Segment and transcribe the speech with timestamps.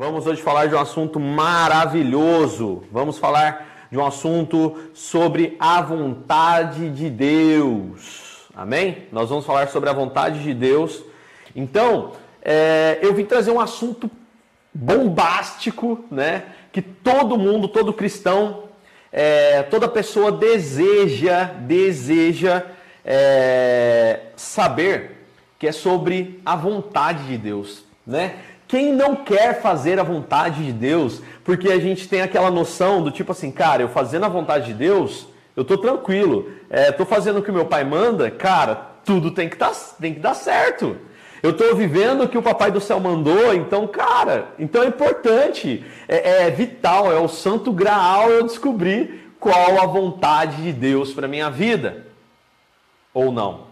[0.00, 2.84] Vamos hoje falar de um assunto maravilhoso.
[2.90, 8.48] Vamos falar de um assunto sobre a vontade de Deus.
[8.56, 9.08] Amém?
[9.12, 11.04] Nós vamos falar sobre a vontade de Deus.
[11.54, 14.10] Então, é, eu vim trazer um assunto
[14.72, 16.44] bombástico, né?
[16.72, 18.62] Que todo mundo, todo cristão,
[19.12, 22.64] é, toda pessoa deseja, deseja
[23.04, 25.26] é, saber,
[25.58, 28.36] que é sobre a vontade de Deus, né?
[28.70, 31.20] Quem não quer fazer a vontade de Deus?
[31.42, 34.74] Porque a gente tem aquela noção do tipo assim, cara, eu fazendo a vontade de
[34.74, 36.48] Deus, eu tô tranquilo.
[36.70, 40.20] É, tô fazendo o que meu pai manda, cara, tudo tem que, tá, tem que
[40.20, 40.96] dar certo.
[41.42, 45.84] Eu estou vivendo o que o Papai do Céu mandou, então, cara, então é importante,
[46.06, 51.26] é, é vital, é o santo graal eu descobrir qual a vontade de Deus para
[51.26, 52.06] minha vida.
[53.12, 53.69] Ou não?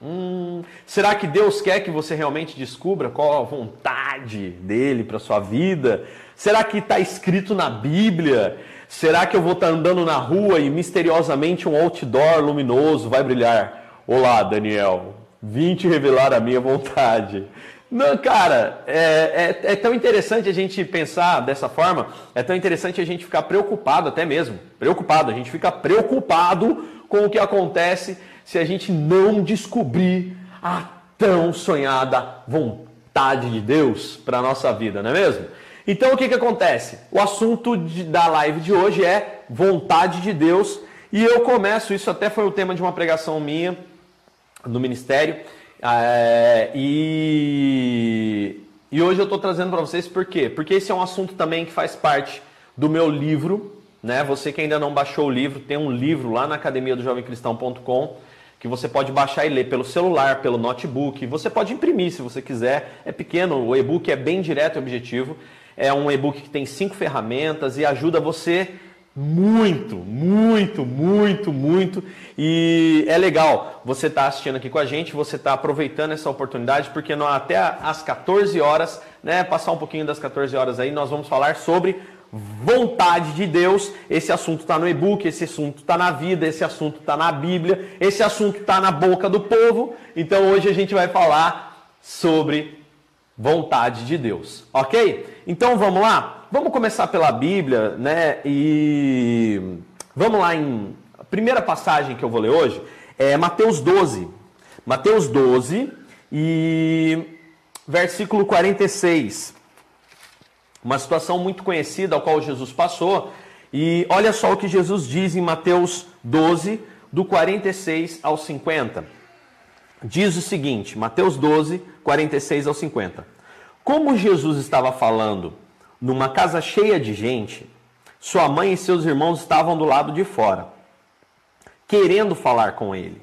[0.00, 5.40] Hum, será que Deus quer que você realmente descubra qual a vontade dele para sua
[5.40, 6.04] vida?
[6.36, 8.58] Será que está escrito na Bíblia?
[8.86, 13.24] Será que eu vou estar tá andando na rua e misteriosamente um outdoor luminoso vai
[13.24, 14.02] brilhar?
[14.06, 17.44] Olá, Daniel, vim te revelar a minha vontade.
[17.90, 23.00] Não, cara, é, é, é, tão interessante a gente pensar dessa forma, é tão interessante
[23.00, 28.18] a gente ficar preocupado até mesmo, preocupado, a gente fica preocupado com o que acontece
[28.48, 30.84] se a gente não descobrir a
[31.18, 35.44] tão sonhada vontade de Deus para a nossa vida, não é mesmo?
[35.86, 36.98] Então o que, que acontece?
[37.12, 40.80] O assunto de, da live de hoje é vontade de Deus
[41.12, 43.76] e eu começo, isso até foi o tema de uma pregação minha
[44.64, 45.36] no ministério,
[45.82, 48.60] é, e,
[48.90, 50.48] e hoje eu estou trazendo para vocês por quê?
[50.48, 52.40] Porque esse é um assunto também que faz parte
[52.74, 54.24] do meu livro, né?
[54.24, 58.16] Você que ainda não baixou o livro, tem um livro lá na academia do jovemcristão.com
[58.58, 61.24] que você pode baixar e ler pelo celular, pelo notebook.
[61.26, 63.00] Você pode imprimir se você quiser.
[63.04, 65.36] É pequeno, o e-book é bem direto e objetivo.
[65.76, 68.68] É um e-book que tem cinco ferramentas e ajuda você
[69.14, 72.04] muito, muito, muito, muito.
[72.36, 76.30] E é legal você estar tá assistindo aqui com a gente, você está aproveitando essa
[76.30, 81.10] oportunidade, porque até às 14 horas, né, passar um pouquinho das 14 horas aí, nós
[81.10, 81.96] vamos falar sobre
[82.32, 83.90] vontade de Deus.
[84.08, 87.88] Esse assunto está no e-book, esse assunto está na vida, esse assunto está na Bíblia,
[88.00, 89.94] esse assunto está na boca do povo.
[90.14, 92.82] Então hoje a gente vai falar sobre
[93.36, 95.26] vontade de Deus, ok?
[95.46, 96.46] Então vamos lá?
[96.50, 98.38] Vamos começar pela Bíblia, né?
[98.44, 99.78] E
[100.14, 100.96] vamos lá em.
[101.18, 102.80] A primeira passagem que eu vou ler hoje
[103.18, 104.28] é Mateus 12.
[104.86, 105.92] Mateus 12
[106.32, 107.22] e
[107.86, 109.57] versículo 46
[110.82, 113.32] uma situação muito conhecida ao qual Jesus passou.
[113.72, 116.80] E olha só o que Jesus diz em Mateus 12,
[117.12, 119.04] do 46 ao 50.
[120.02, 123.26] Diz o seguinte, Mateus 12, 46 ao 50.
[123.82, 125.54] Como Jesus estava falando
[126.00, 127.68] numa casa cheia de gente,
[128.20, 130.68] sua mãe e seus irmãos estavam do lado de fora,
[131.86, 133.20] querendo falar com ele.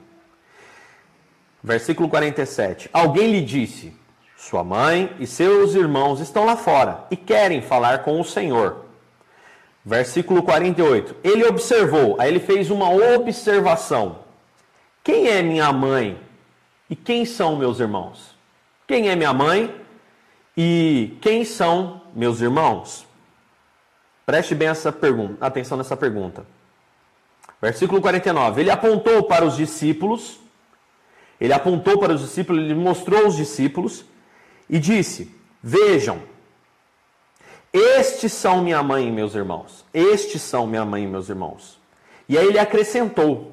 [1.64, 2.90] Versículo 47.
[2.92, 3.94] Alguém lhe disse:
[4.36, 8.86] sua mãe e seus irmãos estão lá fora e querem falar com o Senhor.
[9.84, 11.16] Versículo 48.
[11.24, 14.20] Ele observou, aí ele fez uma observação.
[15.04, 16.20] Quem é minha mãe
[16.90, 18.36] e quem são meus irmãos?
[18.88, 19.74] Quem é minha mãe
[20.58, 23.06] e quem são meus irmãos?
[24.26, 26.46] Preste bem essa pergunta, atenção nessa pergunta.
[27.62, 28.62] Versículo 49.
[28.62, 30.40] Ele apontou para os discípulos,
[31.40, 34.06] ele apontou para os discípulos, ele mostrou os discípulos
[34.70, 36.22] e disse: Vejam,
[37.72, 39.86] estes são minha mãe e meus irmãos.
[39.94, 41.80] Estes são minha mãe e meus irmãos.
[42.28, 43.52] E aí ele acrescentou: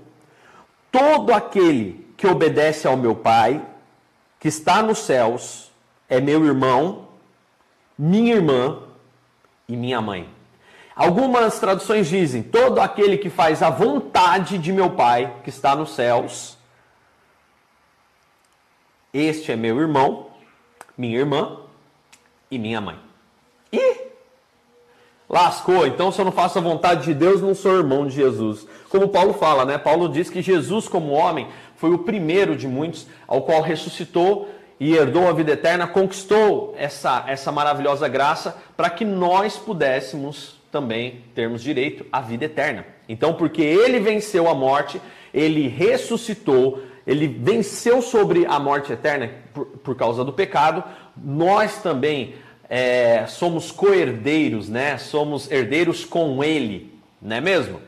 [0.91, 3.61] Todo aquele que obedece ao meu Pai,
[4.39, 5.71] que está nos céus,
[6.09, 7.09] é meu irmão,
[7.99, 8.83] minha irmã
[9.69, 10.29] e minha mãe.
[10.95, 15.95] Algumas traduções dizem: todo aquele que faz a vontade de meu Pai, que está nos
[15.95, 16.59] céus,
[19.13, 20.32] este é meu irmão,
[20.97, 21.59] minha irmã
[22.51, 22.99] e minha mãe.
[23.73, 24.03] E
[25.29, 28.67] lascou, então se eu não faço a vontade de Deus, não sou irmão de Jesus.
[28.91, 29.79] Como Paulo fala, né?
[29.79, 34.95] Paulo diz que Jesus, como homem, foi o primeiro de muitos ao qual ressuscitou e
[34.95, 41.63] herdou a vida eterna, conquistou essa, essa maravilhosa graça para que nós pudéssemos também termos
[41.63, 42.85] direito à vida eterna.
[43.09, 45.01] Então, porque ele venceu a morte,
[45.33, 50.85] ele ressuscitou, ele venceu sobre a morte eterna por, por causa do pecado,
[51.17, 52.35] nós também
[52.69, 54.97] é, somos co-herdeiros, né?
[54.99, 57.81] Somos herdeiros com ele, não é mesmo?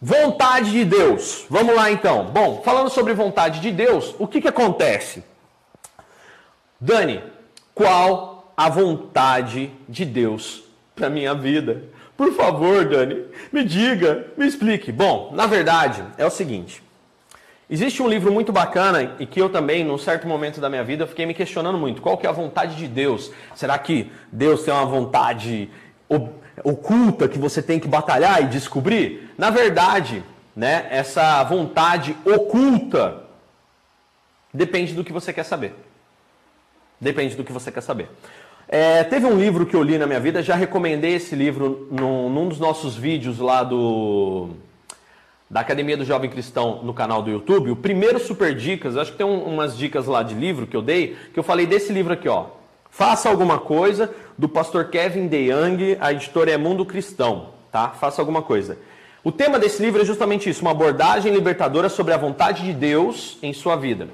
[0.00, 1.46] Vontade de Deus.
[1.48, 2.26] Vamos lá então.
[2.26, 5.24] Bom, falando sobre vontade de Deus, o que, que acontece?
[6.78, 7.22] Dani,
[7.74, 10.64] qual a vontade de Deus
[10.94, 11.84] para minha vida?
[12.16, 14.92] Por favor, Dani, me diga, me explique.
[14.92, 16.83] Bom, na verdade, é o seguinte.
[17.68, 21.06] Existe um livro muito bacana e que eu também, num certo momento da minha vida,
[21.06, 22.02] fiquei me questionando muito.
[22.02, 23.32] Qual que é a vontade de Deus?
[23.54, 25.70] Será que Deus tem uma vontade
[26.62, 29.30] oculta que você tem que batalhar e descobrir?
[29.38, 30.22] Na verdade,
[30.54, 33.24] né, essa vontade oculta
[34.52, 35.74] depende do que você quer saber.
[37.00, 38.10] Depende do que você quer saber.
[38.68, 42.28] É, teve um livro que eu li na minha vida, já recomendei esse livro num,
[42.28, 44.50] num dos nossos vídeos lá do
[45.54, 47.70] da Academia do Jovem Cristão no canal do YouTube.
[47.70, 50.82] O primeiro Super Dicas, acho que tem um, umas dicas lá de livro que eu
[50.82, 52.46] dei, que eu falei desse livro aqui, ó.
[52.90, 57.90] Faça alguma coisa, do pastor Kevin DeYoung, a editora é Mundo Cristão, tá?
[57.90, 58.76] Faça alguma coisa.
[59.22, 63.38] O tema desse livro é justamente isso, uma abordagem libertadora sobre a vontade de Deus
[63.40, 64.08] em sua vida.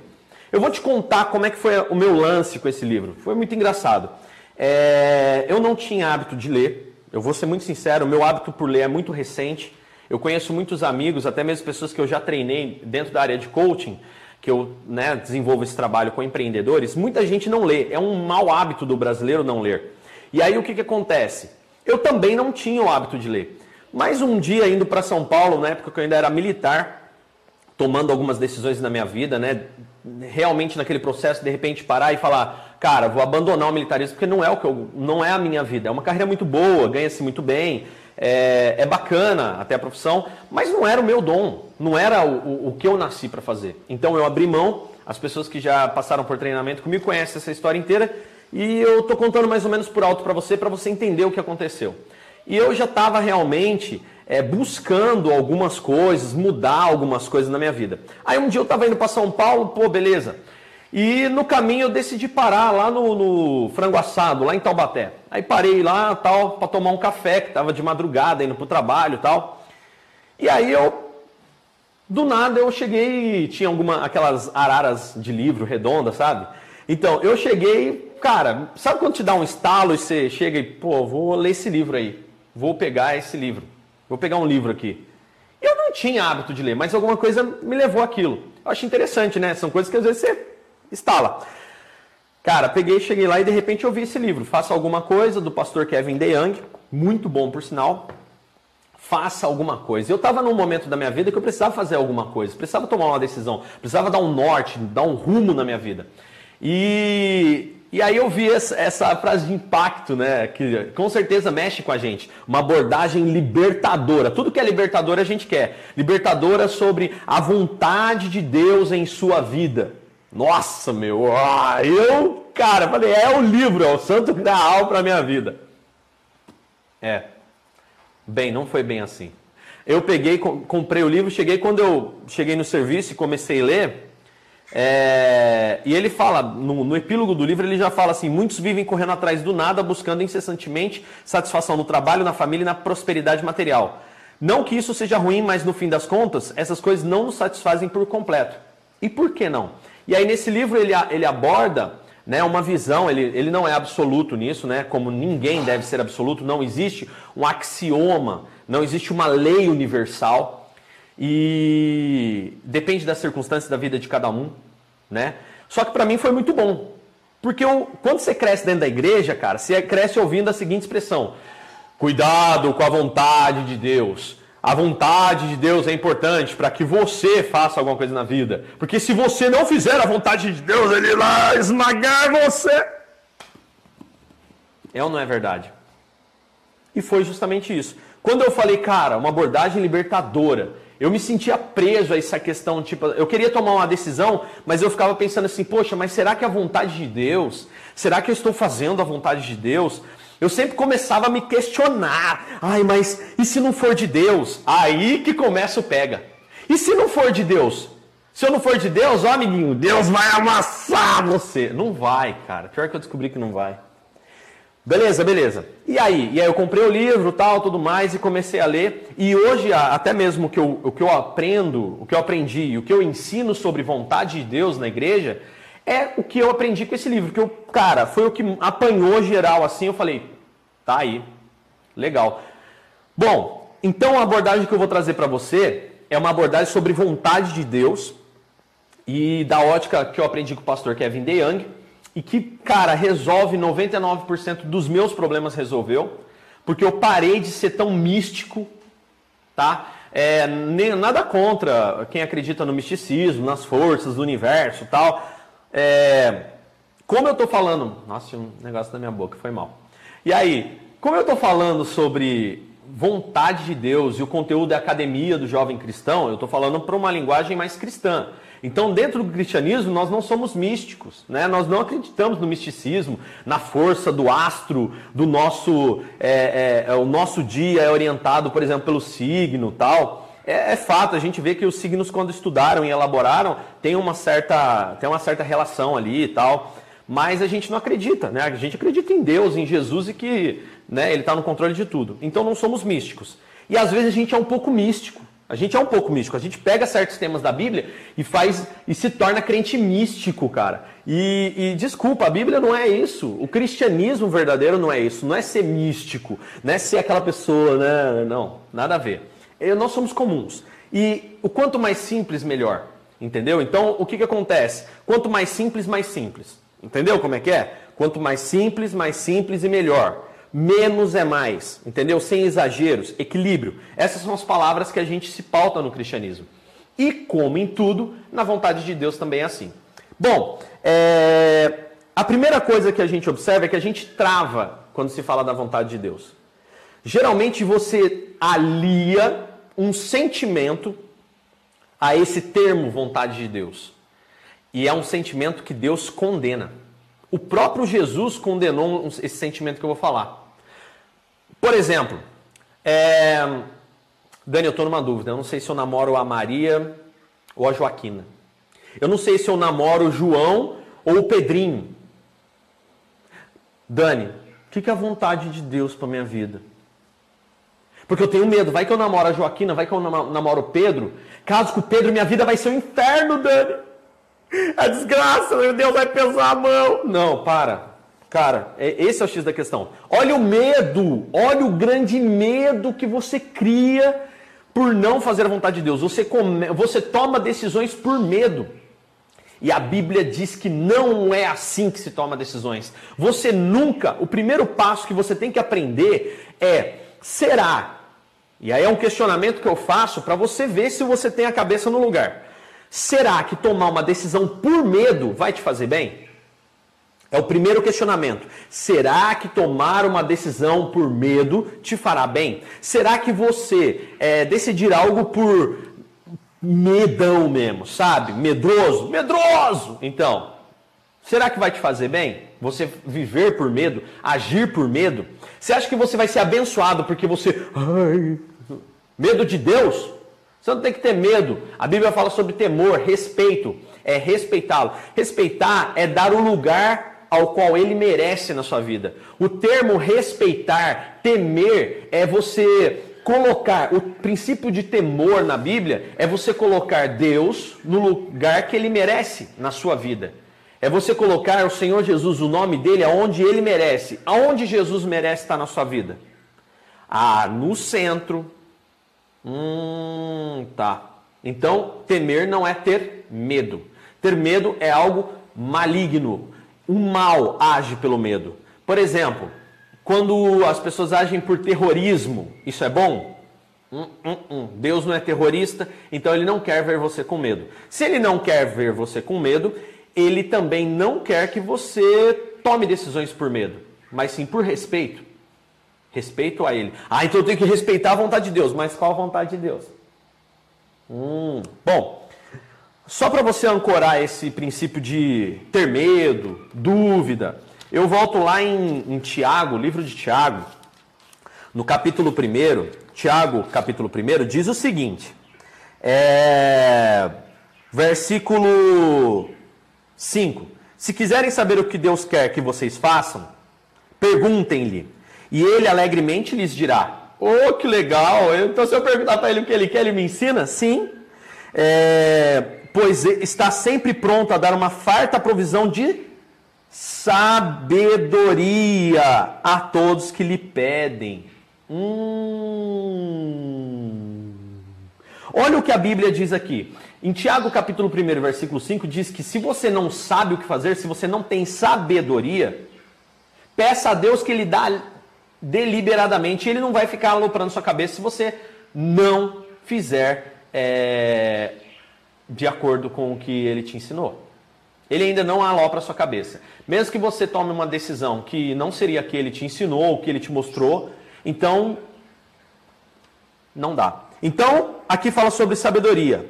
[0.53, 3.17] Eu vou te contar como é que foi o meu lance com esse livro.
[3.25, 4.11] Foi muito engraçado.
[4.59, 6.95] É, eu não tinha hábito de ler.
[7.11, 9.80] Eu vou ser muito sincero, o meu hábito por ler é muito recente.
[10.11, 13.47] Eu conheço muitos amigos, até mesmo pessoas que eu já treinei dentro da área de
[13.47, 13.97] coaching,
[14.41, 16.97] que eu né, desenvolvo esse trabalho com empreendedores.
[16.97, 17.87] Muita gente não lê.
[17.93, 19.97] É um mau hábito do brasileiro não ler.
[20.33, 21.53] E aí o que, que acontece?
[21.87, 23.61] Eu também não tinha o hábito de ler.
[23.93, 27.13] Mas um dia indo para São Paulo, na época que eu ainda era militar,
[27.77, 29.63] tomando algumas decisões na minha vida, né?
[30.33, 34.45] Realmente naquele processo, de repente parar e falar, cara, vou abandonar o militarismo porque não
[34.45, 35.89] é o que eu, não é a minha vida.
[35.89, 37.87] É uma carreira muito boa, ganha-se muito bem,
[38.20, 42.67] é, é, bacana até a profissão, mas não era o meu dom, não era o,
[42.67, 43.82] o, o que eu nasci para fazer.
[43.88, 44.88] Então eu abri mão.
[45.06, 48.14] As pessoas que já passaram por treinamento comigo conhecem essa história inteira
[48.52, 51.32] e eu tô contando mais ou menos por alto para você, para você entender o
[51.32, 51.94] que aconteceu.
[52.46, 57.99] E eu já estava realmente é, buscando algumas coisas, mudar algumas coisas na minha vida.
[58.25, 60.37] Aí um dia eu estava indo para São Paulo, pô, beleza.
[60.93, 65.13] E no caminho eu decidi parar lá no, no frango assado, lá em Taubaté.
[65.31, 68.67] Aí parei lá tal para tomar um café, que estava de madrugada indo para o
[68.67, 69.65] trabalho tal.
[70.37, 71.13] E aí eu,
[72.09, 76.49] do nada eu cheguei, tinha alguma aquelas araras de livro redonda, sabe?
[76.89, 81.07] Então eu cheguei, cara, sabe quando te dá um estalo e você chega e, pô,
[81.07, 82.19] vou ler esse livro aí,
[82.55, 83.63] vou pegar esse livro,
[84.09, 85.07] vou pegar um livro aqui.
[85.63, 88.43] Eu não tinha hábito de ler, mas alguma coisa me levou aquilo.
[88.65, 89.55] Eu acho interessante, né?
[89.55, 90.50] São coisas que às vezes você
[90.91, 91.41] instala.
[92.43, 95.51] Cara, peguei, cheguei lá e de repente eu vi esse livro, Faça Alguma Coisa, do
[95.51, 96.57] pastor Kevin DeYoung,
[96.91, 98.09] muito bom por sinal.
[98.97, 100.11] Faça alguma coisa.
[100.11, 103.07] Eu estava num momento da minha vida que eu precisava fazer alguma coisa, precisava tomar
[103.07, 106.07] uma decisão, precisava dar um norte, dar um rumo na minha vida.
[106.63, 110.47] E, e aí eu vi essa, essa frase de impacto, né?
[110.47, 112.31] Que com certeza mexe com a gente.
[112.47, 114.31] Uma abordagem libertadora.
[114.31, 115.79] Tudo que é libertadora a gente quer.
[115.97, 120.00] Libertadora sobre a vontade de Deus em sua vida.
[120.32, 125.21] Nossa, meu, ah, eu, cara, falei, é o livro, é o santo graal para minha
[125.23, 125.56] vida.
[127.03, 127.25] É.
[128.27, 129.32] Bem, não foi bem assim.
[129.85, 134.11] Eu peguei, comprei o livro, cheguei quando eu cheguei no serviço e comecei a ler.
[134.73, 138.85] É, e ele fala, no, no, epílogo do livro, ele já fala assim: muitos vivem
[138.85, 144.00] correndo atrás do nada, buscando incessantemente satisfação no trabalho, na família e na prosperidade material.
[144.41, 147.88] Não que isso seja ruim, mas no fim das contas, essas coisas não nos satisfazem
[147.88, 148.56] por completo.
[149.03, 149.73] E por que não?
[150.11, 151.95] E aí nesse livro ele, ele aborda
[152.27, 156.43] né, uma visão, ele, ele não é absoluto nisso, né, como ninguém deve ser absoluto,
[156.43, 160.75] não existe um axioma, não existe uma lei universal
[161.17, 164.51] e depende das circunstâncias da vida de cada um,
[165.08, 165.34] né?
[165.69, 166.93] Só que para mim foi muito bom,
[167.41, 171.34] porque eu, quando você cresce dentro da igreja, cara, você cresce ouvindo a seguinte expressão:
[172.01, 174.40] cuidado com a vontade de Deus.
[174.62, 178.64] A vontade de Deus é importante para que você faça alguma coisa na vida.
[178.79, 182.86] Porque se você não fizer a vontade de Deus, ele vai esmagar você.
[184.93, 185.72] É ou não é verdade?
[186.94, 187.96] E foi justamente isso.
[188.22, 193.06] Quando eu falei, cara, uma abordagem libertadora, eu me sentia preso a essa questão, tipo,
[193.06, 196.46] eu queria tomar uma decisão, mas eu ficava pensando assim, poxa, mas será que é
[196.46, 197.67] a vontade de Deus?
[197.94, 200.02] Será que eu estou fazendo a vontade de Deus?
[200.41, 202.59] Eu sempre começava a me questionar.
[202.63, 204.61] Ai, mas e se não for de Deus?
[204.67, 206.25] Aí que começa o pega.
[206.69, 207.91] E se não for de Deus?
[208.32, 211.69] Se eu não for de Deus, ó amiguinho, Deus vai amassar você.
[211.69, 212.69] Não vai, cara.
[212.69, 213.79] Pior que eu descobri que não vai.
[214.87, 215.67] Beleza, beleza.
[215.87, 216.31] E aí?
[216.32, 219.11] E aí eu comprei o livro, tal, tudo mais, e comecei a ler.
[219.19, 222.63] E hoje, até mesmo o que eu, o que eu aprendo, o que eu aprendi
[222.63, 225.43] e o que eu ensino sobre vontade de Deus na igreja,
[225.85, 229.23] é o que eu aprendi com esse livro, que eu, cara, foi o que apanhou
[229.23, 230.30] geral assim, eu falei,
[230.91, 231.23] tá aí,
[231.97, 232.43] legal.
[233.17, 237.53] Bom, então a abordagem que eu vou trazer para você é uma abordagem sobre vontade
[237.53, 238.13] de Deus
[239.06, 241.65] e da ótica que eu aprendi com o pastor Kevin DeYoung.
[242.17, 246.23] e que, cara, resolve 99% dos meus problemas resolveu,
[246.67, 248.67] porque eu parei de ser tão místico,
[249.55, 249.93] tá?
[250.11, 255.25] É, nem, nada contra quem acredita no misticismo, nas forças do universo tal.
[255.73, 256.47] É,
[257.06, 257.99] como eu tô falando.
[258.09, 259.80] Nossa, um negócio na minha boca, foi mal.
[260.22, 265.39] E aí, como eu tô falando sobre vontade de Deus e o conteúdo da academia
[265.39, 268.29] do jovem cristão, eu estou falando para uma linguagem mais cristã.
[268.62, 271.48] Então, dentro do cristianismo, nós não somos místicos, né?
[271.48, 276.03] nós não acreditamos no misticismo, na força do astro, do nosso.
[276.20, 280.29] É, é, é, o nosso dia é orientado, por exemplo, pelo signo tal.
[280.46, 284.12] É, é, fato, a gente vê que os signos, quando estudaram e elaboraram, tem uma
[284.12, 286.77] certa, tem uma certa relação ali e tal.
[287.12, 288.43] Mas a gente não acredita, né?
[288.43, 291.84] A gente acredita em Deus, em Jesus e que né, ele está no controle de
[291.84, 292.17] tudo.
[292.22, 293.36] Então não somos místicos.
[293.69, 295.20] E às vezes a gente é um pouco místico.
[295.48, 296.36] A gente é um pouco místico.
[296.36, 300.84] A gente pega certos temas da Bíblia e faz e se torna crente místico, cara.
[301.05, 303.36] E, e, desculpa, a Bíblia não é isso.
[303.40, 305.26] O cristianismo verdadeiro não é isso.
[305.26, 308.24] Não é ser místico, não é ser aquela pessoa, né?
[308.24, 309.29] Não, nada a ver.
[309.76, 310.62] Nós somos comuns.
[310.93, 312.86] E o quanto mais simples, melhor.
[313.20, 313.60] Entendeu?
[313.60, 314.84] Então, o que, que acontece?
[315.05, 316.59] Quanto mais simples, mais simples.
[316.82, 317.79] Entendeu como é que é?
[317.96, 322.20] Quanto mais simples, mais simples e melhor menos é mais, entendeu?
[322.20, 323.77] Sem exageros, equilíbrio.
[323.96, 326.46] Essas são as palavras que a gente se pauta no cristianismo.
[326.99, 329.72] E como em tudo, na vontade de Deus também é assim.
[330.19, 331.87] Bom, é...
[332.15, 335.44] a primeira coisa que a gente observa é que a gente trava quando se fala
[335.44, 336.32] da vontade de Deus.
[337.05, 340.94] Geralmente você alia um sentimento
[341.99, 343.93] a esse termo vontade de Deus.
[344.72, 346.70] E é um sentimento que Deus condena.
[347.31, 350.55] O próprio Jesus condenou esse sentimento que eu vou falar.
[351.60, 352.19] Por exemplo,
[352.84, 353.62] é...
[354.46, 355.31] Dani, eu estou numa dúvida.
[355.31, 356.98] Eu não sei se eu namoro a Maria
[357.55, 358.24] ou a Joaquina.
[359.00, 361.94] Eu não sei se eu namoro o João ou o Pedrinho.
[363.89, 366.62] Dani, o que, que é a vontade de Deus para minha vida?
[368.08, 368.72] Porque eu tenho medo.
[368.72, 371.12] Vai que eu namoro a Joaquina, vai que eu namoro o Pedro.
[371.44, 373.90] Caso com o Pedro, minha vida vai ser um inferno, Dani.
[374.77, 377.05] A desgraça, meu Deus, vai pesar a mão.
[377.05, 377.91] Não, para.
[378.29, 379.89] Cara, é, esse é o X da questão.
[380.09, 384.23] Olha o medo, olha o grande medo que você cria
[384.73, 386.01] por não fazer a vontade de Deus.
[386.01, 388.69] Você, come, você toma decisões por medo.
[389.61, 392.93] E a Bíblia diz que não é assim que se toma decisões.
[393.19, 398.01] Você nunca, o primeiro passo que você tem que aprender é: será?
[398.61, 401.53] E aí é um questionamento que eu faço para você ver se você tem a
[401.53, 402.50] cabeça no lugar.
[402.91, 406.29] Será que tomar uma decisão por medo vai te fazer bem?
[407.31, 408.49] É o primeiro questionamento.
[408.69, 412.65] Será que tomar uma decisão por medo te fará bem?
[412.81, 415.79] Será que você é, decidir algo por
[416.61, 418.32] medão mesmo, sabe?
[418.32, 419.09] Medroso?
[419.09, 419.99] Medroso!
[420.03, 420.55] Então,
[421.23, 422.43] será que vai te fazer bem?
[422.61, 425.25] Você viver por medo, agir por medo?
[425.61, 427.65] Você acha que você vai ser abençoado porque você.
[427.73, 428.39] Ai,
[429.17, 430.19] medo de Deus?
[430.60, 431.62] Você não tem que ter medo.
[431.79, 433.76] A Bíblia fala sobre temor, respeito.
[434.05, 434.93] É respeitá-lo.
[435.17, 439.14] Respeitar é dar o lugar ao qual ele merece na sua vida.
[439.38, 446.52] O termo respeitar, temer, é você colocar, o princípio de temor na Bíblia é você
[446.52, 450.34] colocar Deus no lugar que ele merece na sua vida.
[450.81, 454.19] É você colocar o Senhor Jesus, o nome dele, aonde ele merece.
[454.24, 456.19] Aonde Jesus merece estar na sua vida?
[457.08, 458.50] Ah, no centro.
[459.44, 461.19] Hum, tá.
[461.43, 463.82] Então, temer não é ter medo.
[464.20, 466.49] Ter medo é algo maligno.
[466.87, 468.56] O mal age pelo medo.
[468.85, 469.51] Por exemplo,
[470.05, 473.39] quando as pessoas agem por terrorismo, isso é bom?
[473.93, 474.69] Hum, hum, hum.
[474.75, 477.67] Deus não é terrorista, então ele não quer ver você com medo.
[477.89, 479.75] Se ele não quer ver você com medo,
[480.15, 483.79] ele também não quer que você tome decisões por medo,
[484.13, 485.30] mas sim por respeito.
[486.12, 486.93] Respeito a ele.
[487.08, 488.72] Ah, então eu tenho que respeitar a vontade de Deus.
[488.72, 489.84] Mas qual a vontade de Deus?
[491.08, 492.29] Hum, bom,
[493.06, 499.19] só para você ancorar esse princípio de ter medo, dúvida, eu volto lá em, em
[499.19, 500.64] Tiago, livro de Tiago,
[501.74, 505.34] no capítulo 1, Tiago, capítulo 1, diz o seguinte:
[506.00, 507.31] é,
[507.93, 509.50] versículo
[510.17, 513.48] 5: Se quiserem saber o que Deus quer que vocês façam,
[514.20, 515.09] perguntem-lhe,
[515.51, 517.33] e ele alegremente lhes dirá.
[517.38, 518.55] Oh, que legal!
[518.55, 520.66] Então, se eu perguntar para ele o que ele quer, ele me ensina?
[520.66, 521.09] Sim.
[521.73, 526.29] É, pois está sempre pronto a dar uma farta provisão de
[526.90, 528.42] sabedoria
[529.62, 531.47] a todos que lhe pedem.
[531.88, 533.01] Hum.
[535.53, 536.95] Olha o que a Bíblia diz aqui.
[537.23, 540.97] Em Tiago capítulo 1, versículo 5, diz que se você não sabe o que fazer,
[540.97, 542.88] se você não tem sabedoria,
[543.77, 545.01] peça a Deus que ele dá
[545.61, 548.55] deliberadamente, ele não vai ficar aloprando sua cabeça se você
[548.94, 551.72] não fizer é,
[552.48, 554.46] de acordo com o que ele te ensinou.
[555.11, 556.61] Ele ainda não alopra sua cabeça.
[556.87, 560.18] Mesmo que você tome uma decisão que não seria a que ele te ensinou, o
[560.18, 561.11] que ele te mostrou,
[561.44, 561.98] então
[563.74, 564.24] não dá.
[564.42, 566.48] Então, aqui fala sobre sabedoria.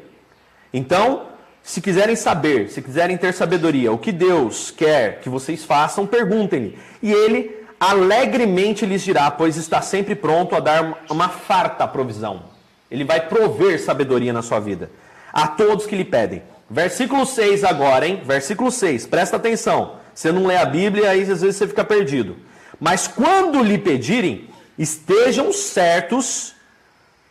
[0.73, 1.27] Então,
[1.63, 6.79] se quiserem saber, se quiserem ter sabedoria, o que Deus quer que vocês façam, perguntem-lhe.
[7.03, 12.43] E ele alegremente lhes dirá, pois está sempre pronto a dar uma farta provisão.
[12.91, 14.91] Ele vai prover sabedoria na sua vida.
[15.33, 16.43] A todos que lhe pedem.
[16.69, 18.21] Versículo 6 agora, hein?
[18.25, 19.97] Versículo 6, presta atenção.
[20.15, 22.37] Você não lê a Bíblia, aí às vezes você fica perdido.
[22.79, 26.55] Mas quando lhe pedirem, estejam certos,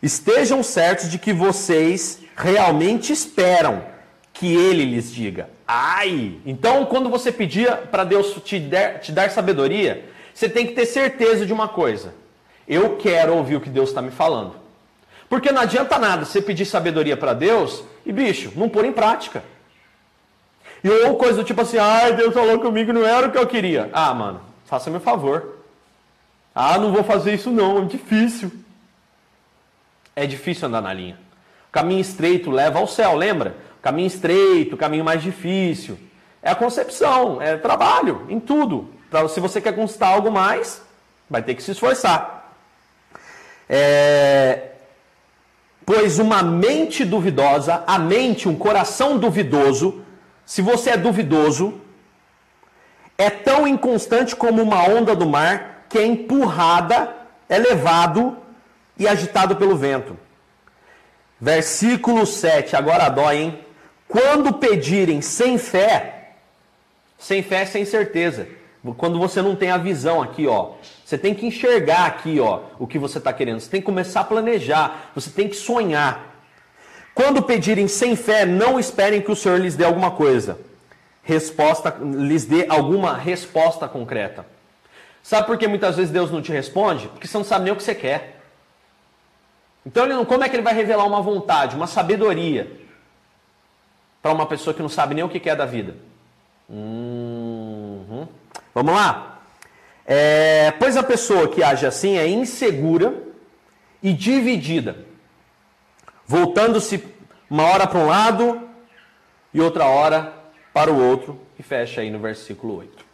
[0.02, 3.84] estejam certos de que vocês realmente esperam
[4.32, 5.48] que ele lhes diga.
[5.66, 6.38] Ai!
[6.44, 10.86] Então, quando você pedir para Deus te, der, te dar sabedoria, você tem que ter
[10.86, 12.14] certeza de uma coisa.
[12.66, 14.54] Eu quero ouvir o que Deus está me falando.
[15.28, 19.44] Porque não adianta nada você pedir sabedoria para Deus e, bicho, não pôr em prática.
[20.82, 23.46] E ou coisa do tipo assim, ai, Deus falou comigo, não era o que eu
[23.46, 23.90] queria.
[23.92, 25.58] Ah, mano, faça-me um favor.
[26.54, 28.50] Ah, não vou fazer isso não, é difícil.
[30.16, 31.18] É difícil andar na linha.
[31.70, 33.56] Caminho estreito leva ao céu, lembra?
[33.80, 35.98] Caminho estreito, caminho mais difícil.
[36.42, 38.90] É a concepção, é trabalho, em tudo.
[39.10, 40.80] Pra, se você quer conquistar algo mais,
[41.28, 42.54] vai ter que se esforçar.
[43.68, 44.68] É...
[45.84, 50.04] Pois uma mente duvidosa, a mente, um coração duvidoso,
[50.46, 51.80] se você é duvidoso,
[53.18, 57.12] é tão inconstante como uma onda do mar que é empurrada,
[57.48, 58.36] é levado
[58.96, 60.16] e agitado pelo vento.
[61.40, 63.60] Versículo 7, agora dói, hein?
[64.06, 66.34] Quando pedirem sem fé,
[67.18, 68.59] sem fé, sem certeza.
[68.96, 70.72] Quando você não tem a visão aqui, ó.
[71.04, 73.60] Você tem que enxergar aqui, ó, o que você está querendo.
[73.60, 75.10] Você tem que começar a planejar.
[75.14, 76.30] Você tem que sonhar.
[77.14, 80.58] Quando pedirem sem fé, não esperem que o Senhor lhes dê alguma coisa.
[81.22, 84.46] Resposta, lhes dê alguma resposta concreta.
[85.22, 87.08] Sabe por que muitas vezes Deus não te responde?
[87.08, 88.40] Porque você não sabe nem o que você quer.
[89.84, 92.70] Então, ele não, como é que ele vai revelar uma vontade, uma sabedoria
[94.22, 95.96] para uma pessoa que não sabe nem o que quer da vida?
[96.68, 98.26] Uhum.
[98.74, 99.40] Vamos lá?
[100.06, 103.14] É, pois a pessoa que age assim é insegura
[104.02, 105.10] e dividida
[106.30, 107.04] voltando-se
[107.50, 108.68] uma hora para um lado
[109.52, 110.32] e outra hora
[110.72, 113.04] para o outro, e fecha aí no versículo 8.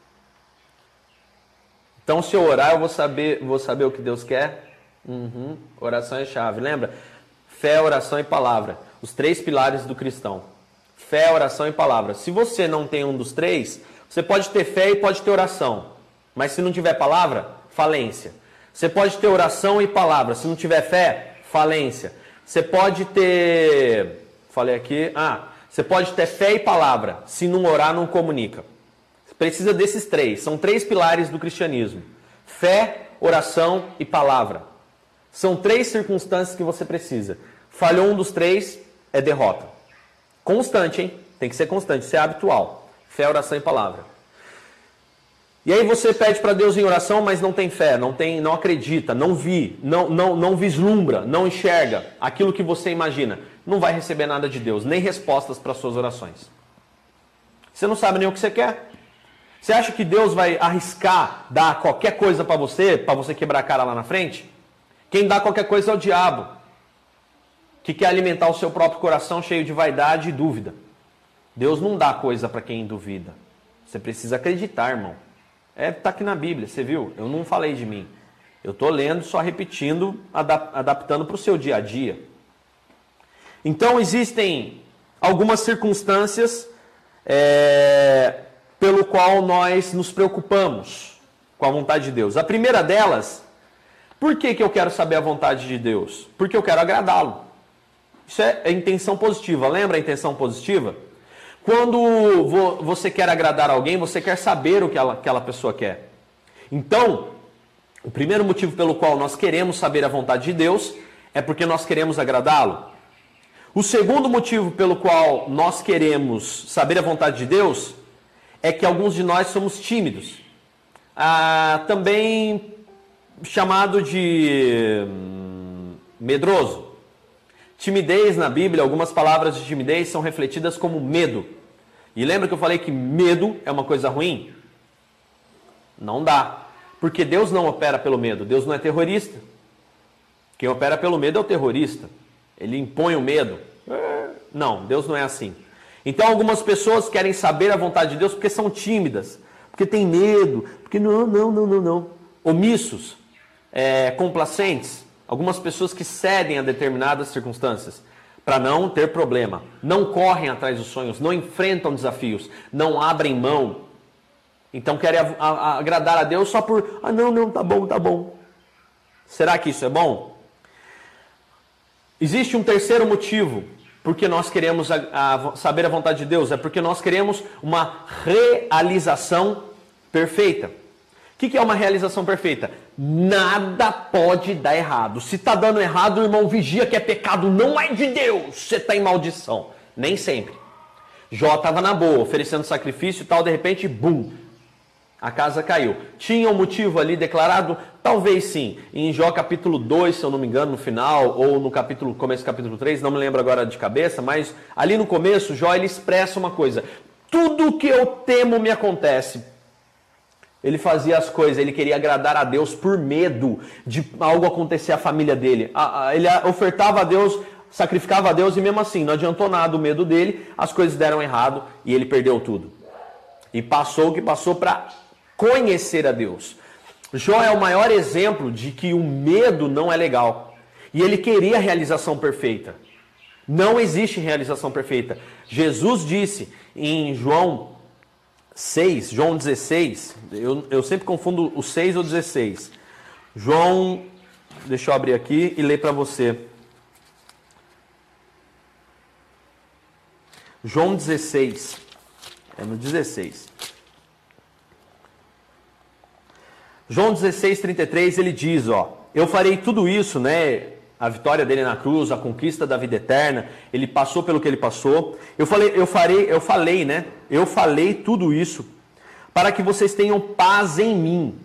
[2.04, 4.74] Então, se eu orar, eu vou saber, vou saber o que Deus quer.
[5.02, 5.56] Uhum.
[5.80, 6.60] Oração é chave.
[6.60, 6.92] Lembra?
[7.48, 8.78] Fé, oração e palavra.
[9.00, 10.44] Os três pilares do cristão.
[10.94, 12.12] Fé, oração e palavra.
[12.12, 15.86] Se você não tem um dos três, você pode ter fé e pode ter oração.
[16.34, 18.32] Mas se não tiver palavra, falência.
[18.72, 20.34] Você pode ter oração e palavra.
[20.34, 22.12] Se não tiver fé, falência.
[22.44, 24.26] Você pode ter.
[24.50, 25.10] Falei aqui.
[25.14, 27.18] Ah, você pode ter fé e palavra.
[27.26, 28.64] Se não orar, não comunica.
[29.38, 30.42] Precisa desses três.
[30.42, 32.02] São três pilares do cristianismo:
[32.46, 34.62] fé, oração e palavra.
[35.30, 37.36] São três circunstâncias que você precisa.
[37.68, 38.78] Falhou um dos três,
[39.12, 39.66] é derrota.
[40.42, 41.20] Constante, hein?
[41.38, 42.85] Tem que ser constante, isso é habitual.
[43.16, 44.04] Fé, oração e palavra.
[45.64, 48.52] E aí você pede para Deus em oração, mas não tem fé, não tem, não
[48.52, 53.38] acredita, não vi, não, não, não vislumbra, não enxerga aquilo que você imagina.
[53.66, 56.50] Não vai receber nada de Deus, nem respostas para suas orações.
[57.72, 58.90] Você não sabe nem o que você quer.
[59.62, 63.62] Você acha que Deus vai arriscar dar qualquer coisa para você, para você quebrar a
[63.62, 64.48] cara lá na frente?
[65.10, 66.48] Quem dá qualquer coisa é o diabo,
[67.82, 70.74] que quer alimentar o seu próprio coração cheio de vaidade e dúvida.
[71.56, 73.32] Deus não dá coisa para quem duvida.
[73.86, 75.14] Você precisa acreditar, irmão.
[75.74, 77.14] É, tá aqui na Bíblia, você viu?
[77.16, 78.06] Eu não falei de mim.
[78.62, 82.20] Eu estou lendo, só repetindo, adaptando para o seu dia a dia.
[83.64, 84.82] Então existem
[85.20, 86.68] algumas circunstâncias
[87.24, 88.40] é,
[88.78, 91.20] pelo qual nós nos preocupamos
[91.56, 92.36] com a vontade de Deus.
[92.36, 93.42] A primeira delas,
[94.20, 96.28] por que, que eu quero saber a vontade de Deus?
[96.36, 97.44] Porque eu quero agradá-lo.
[98.26, 99.68] Isso é, é intenção positiva.
[99.68, 100.94] Lembra a intenção positiva?
[101.66, 102.46] Quando
[102.80, 106.10] você quer agradar alguém, você quer saber o que aquela pessoa quer.
[106.70, 107.30] Então,
[108.04, 110.94] o primeiro motivo pelo qual nós queremos saber a vontade de Deus
[111.34, 112.84] é porque nós queremos agradá-lo.
[113.74, 117.96] O segundo motivo pelo qual nós queremos saber a vontade de Deus
[118.62, 120.34] é que alguns de nós somos tímidos.
[121.16, 122.74] Ah, também
[123.42, 126.85] chamado de hum, medroso.
[127.78, 131.44] Timidez na Bíblia, algumas palavras de timidez são refletidas como medo.
[132.14, 134.54] E lembra que eu falei que medo é uma coisa ruim?
[135.98, 136.66] Não dá.
[137.00, 139.38] Porque Deus não opera pelo medo, Deus não é terrorista.
[140.58, 142.08] Quem opera pelo medo é o terrorista.
[142.58, 143.58] Ele impõe o medo.
[144.52, 145.54] Não, Deus não é assim.
[146.04, 149.38] Então algumas pessoas querem saber a vontade de Deus porque são tímidas,
[149.70, 152.10] porque têm medo, porque não, não, não, não, não.
[152.42, 153.16] Omissos,
[153.72, 158.02] é, complacentes, algumas pessoas que cedem a determinadas circunstâncias
[158.44, 163.86] para não ter problema, não correm atrás dos sonhos, não enfrentam desafios, não abrem mão.
[164.72, 167.98] Então querem a, a, agradar a Deus só por, ah, não, não, tá bom, tá
[167.98, 168.36] bom.
[169.26, 170.36] Será que isso é bom?
[172.20, 173.64] Existe um terceiro motivo
[174.04, 178.04] porque nós queremos a, a, saber a vontade de Deus, é porque nós queremos uma
[178.24, 179.64] realização
[180.12, 180.70] perfeita.
[181.36, 182.70] O que, que é uma realização perfeita?
[182.96, 185.20] Nada pode dar errado.
[185.20, 188.96] Se está dando errado, irmão vigia que é pecado, não é de Deus, você está
[188.96, 189.66] em maldição.
[189.94, 190.54] Nem sempre.
[191.30, 194.30] Jó estava na boa, oferecendo sacrifício e tal, de repente, bum,
[195.20, 195.94] a casa caiu.
[196.16, 197.76] Tinha um motivo ali declarado?
[198.02, 198.78] Talvez sim.
[198.94, 202.44] Em Jó capítulo 2, se eu não me engano, no final, ou no capítulo, começo
[202.44, 205.84] do capítulo 3, não me lembro agora de cabeça, mas ali no começo, Jó ele
[205.84, 206.82] expressa uma coisa:
[207.30, 209.54] tudo que eu temo me acontece.
[210.64, 214.98] Ele fazia as coisas, ele queria agradar a Deus por medo de algo acontecer à
[214.98, 215.70] família dele.
[216.14, 217.38] Ele ofertava a Deus,
[217.70, 221.22] sacrificava a Deus e mesmo assim não adiantou nada o medo dele, as coisas deram
[221.22, 222.72] errado e ele perdeu tudo.
[223.52, 224.88] E passou o que passou para
[225.36, 226.56] conhecer a Deus.
[227.12, 230.54] Jó é o maior exemplo de que o medo não é legal.
[230.92, 232.74] E ele queria a realização perfeita.
[233.46, 235.16] Não existe realização perfeita.
[235.46, 237.75] Jesus disse em João
[238.56, 242.72] 6, João 16, eu, eu sempre confundo o 6 ou 16.
[243.36, 244.06] João,
[244.64, 246.40] deixa eu abrir aqui e ler para você.
[250.64, 251.76] João 16,
[252.56, 253.46] é no 16.
[256.88, 260.75] João 16, 33, ele diz, ó, eu farei tudo isso, né?
[260.98, 264.56] A vitória dele na cruz, a conquista da vida eterna, ele passou pelo que ele
[264.56, 265.18] passou.
[265.36, 267.06] Eu falei, eu farei, eu falei, né?
[267.30, 268.66] Eu falei tudo isso
[269.34, 271.38] para que vocês tenham paz em mim.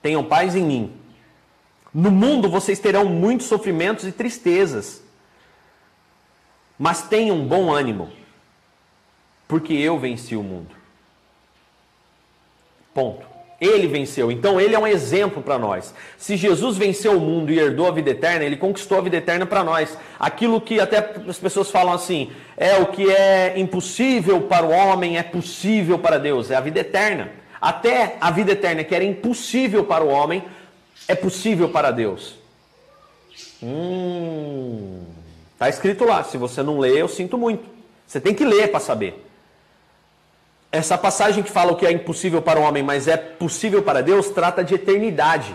[0.00, 0.92] Tenham paz em mim.
[1.92, 5.02] No mundo vocês terão muitos sofrimentos e tristezas.
[6.78, 8.10] Mas tenham bom ânimo,
[9.46, 10.74] porque eu venci o mundo.
[12.94, 13.31] Ponto.
[13.62, 14.32] Ele venceu.
[14.32, 15.94] Então ele é um exemplo para nós.
[16.18, 19.46] Se Jesus venceu o mundo e herdou a vida eterna, ele conquistou a vida eterna
[19.46, 19.96] para nós.
[20.18, 20.98] Aquilo que até
[21.28, 26.18] as pessoas falam assim, é o que é impossível para o homem é possível para
[26.18, 27.30] Deus, é a vida eterna.
[27.60, 30.42] Até a vida eterna que era impossível para o homem
[31.06, 32.34] é possível para Deus.
[33.62, 35.04] Hum,
[35.56, 36.24] tá escrito lá.
[36.24, 37.62] Se você não lê, eu sinto muito.
[38.04, 39.24] Você tem que ler para saber.
[40.72, 44.02] Essa passagem que fala o que é impossível para o homem, mas é possível para
[44.02, 45.54] Deus, trata de eternidade.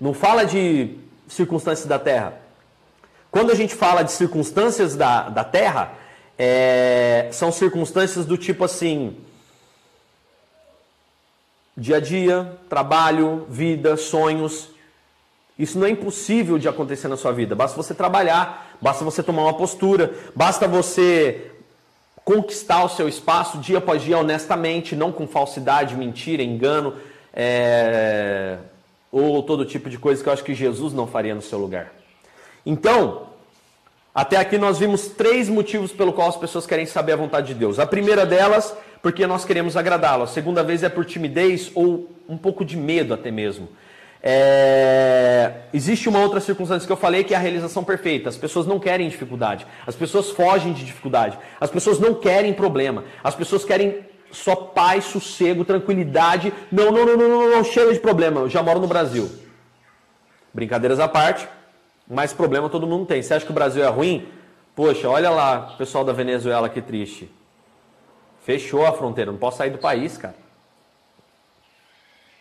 [0.00, 0.96] Não fala de
[1.28, 2.40] circunstâncias da terra.
[3.30, 5.92] Quando a gente fala de circunstâncias da, da terra,
[6.38, 9.18] é, são circunstâncias do tipo assim:
[11.76, 14.70] dia a dia, trabalho, vida, sonhos.
[15.58, 17.54] Isso não é impossível de acontecer na sua vida.
[17.54, 21.50] Basta você trabalhar, basta você tomar uma postura, basta você
[22.28, 26.92] conquistar o seu espaço dia após dia honestamente, não com falsidade, mentira, engano
[27.32, 28.58] é...
[29.10, 31.90] ou todo tipo de coisa que eu acho que Jesus não faria no seu lugar.
[32.66, 33.28] Então,
[34.14, 37.54] até aqui nós vimos três motivos pelo qual as pessoas querem saber a vontade de
[37.54, 37.78] Deus.
[37.78, 40.24] A primeira delas, porque nós queremos agradá-lo.
[40.24, 43.70] A segunda vez é por timidez ou um pouco de medo até mesmo.
[44.22, 45.52] É...
[45.72, 48.28] Existe uma outra circunstância que eu falei que é a realização perfeita.
[48.28, 49.66] As pessoas não querem dificuldade.
[49.86, 51.38] As pessoas fogem de dificuldade.
[51.60, 53.04] As pessoas não querem problema.
[53.22, 56.52] As pessoas querem só paz, sossego, tranquilidade.
[56.70, 58.40] Não, não, não, não, não, não de problema.
[58.40, 59.30] Eu já moro no Brasil.
[60.52, 61.48] Brincadeiras à parte,
[62.08, 63.22] mas problema todo mundo tem.
[63.22, 64.26] Você acha que o Brasil é ruim?
[64.74, 67.30] Poxa, olha lá, pessoal da Venezuela que triste.
[68.40, 70.34] Fechou a fronteira, não posso sair do país, cara.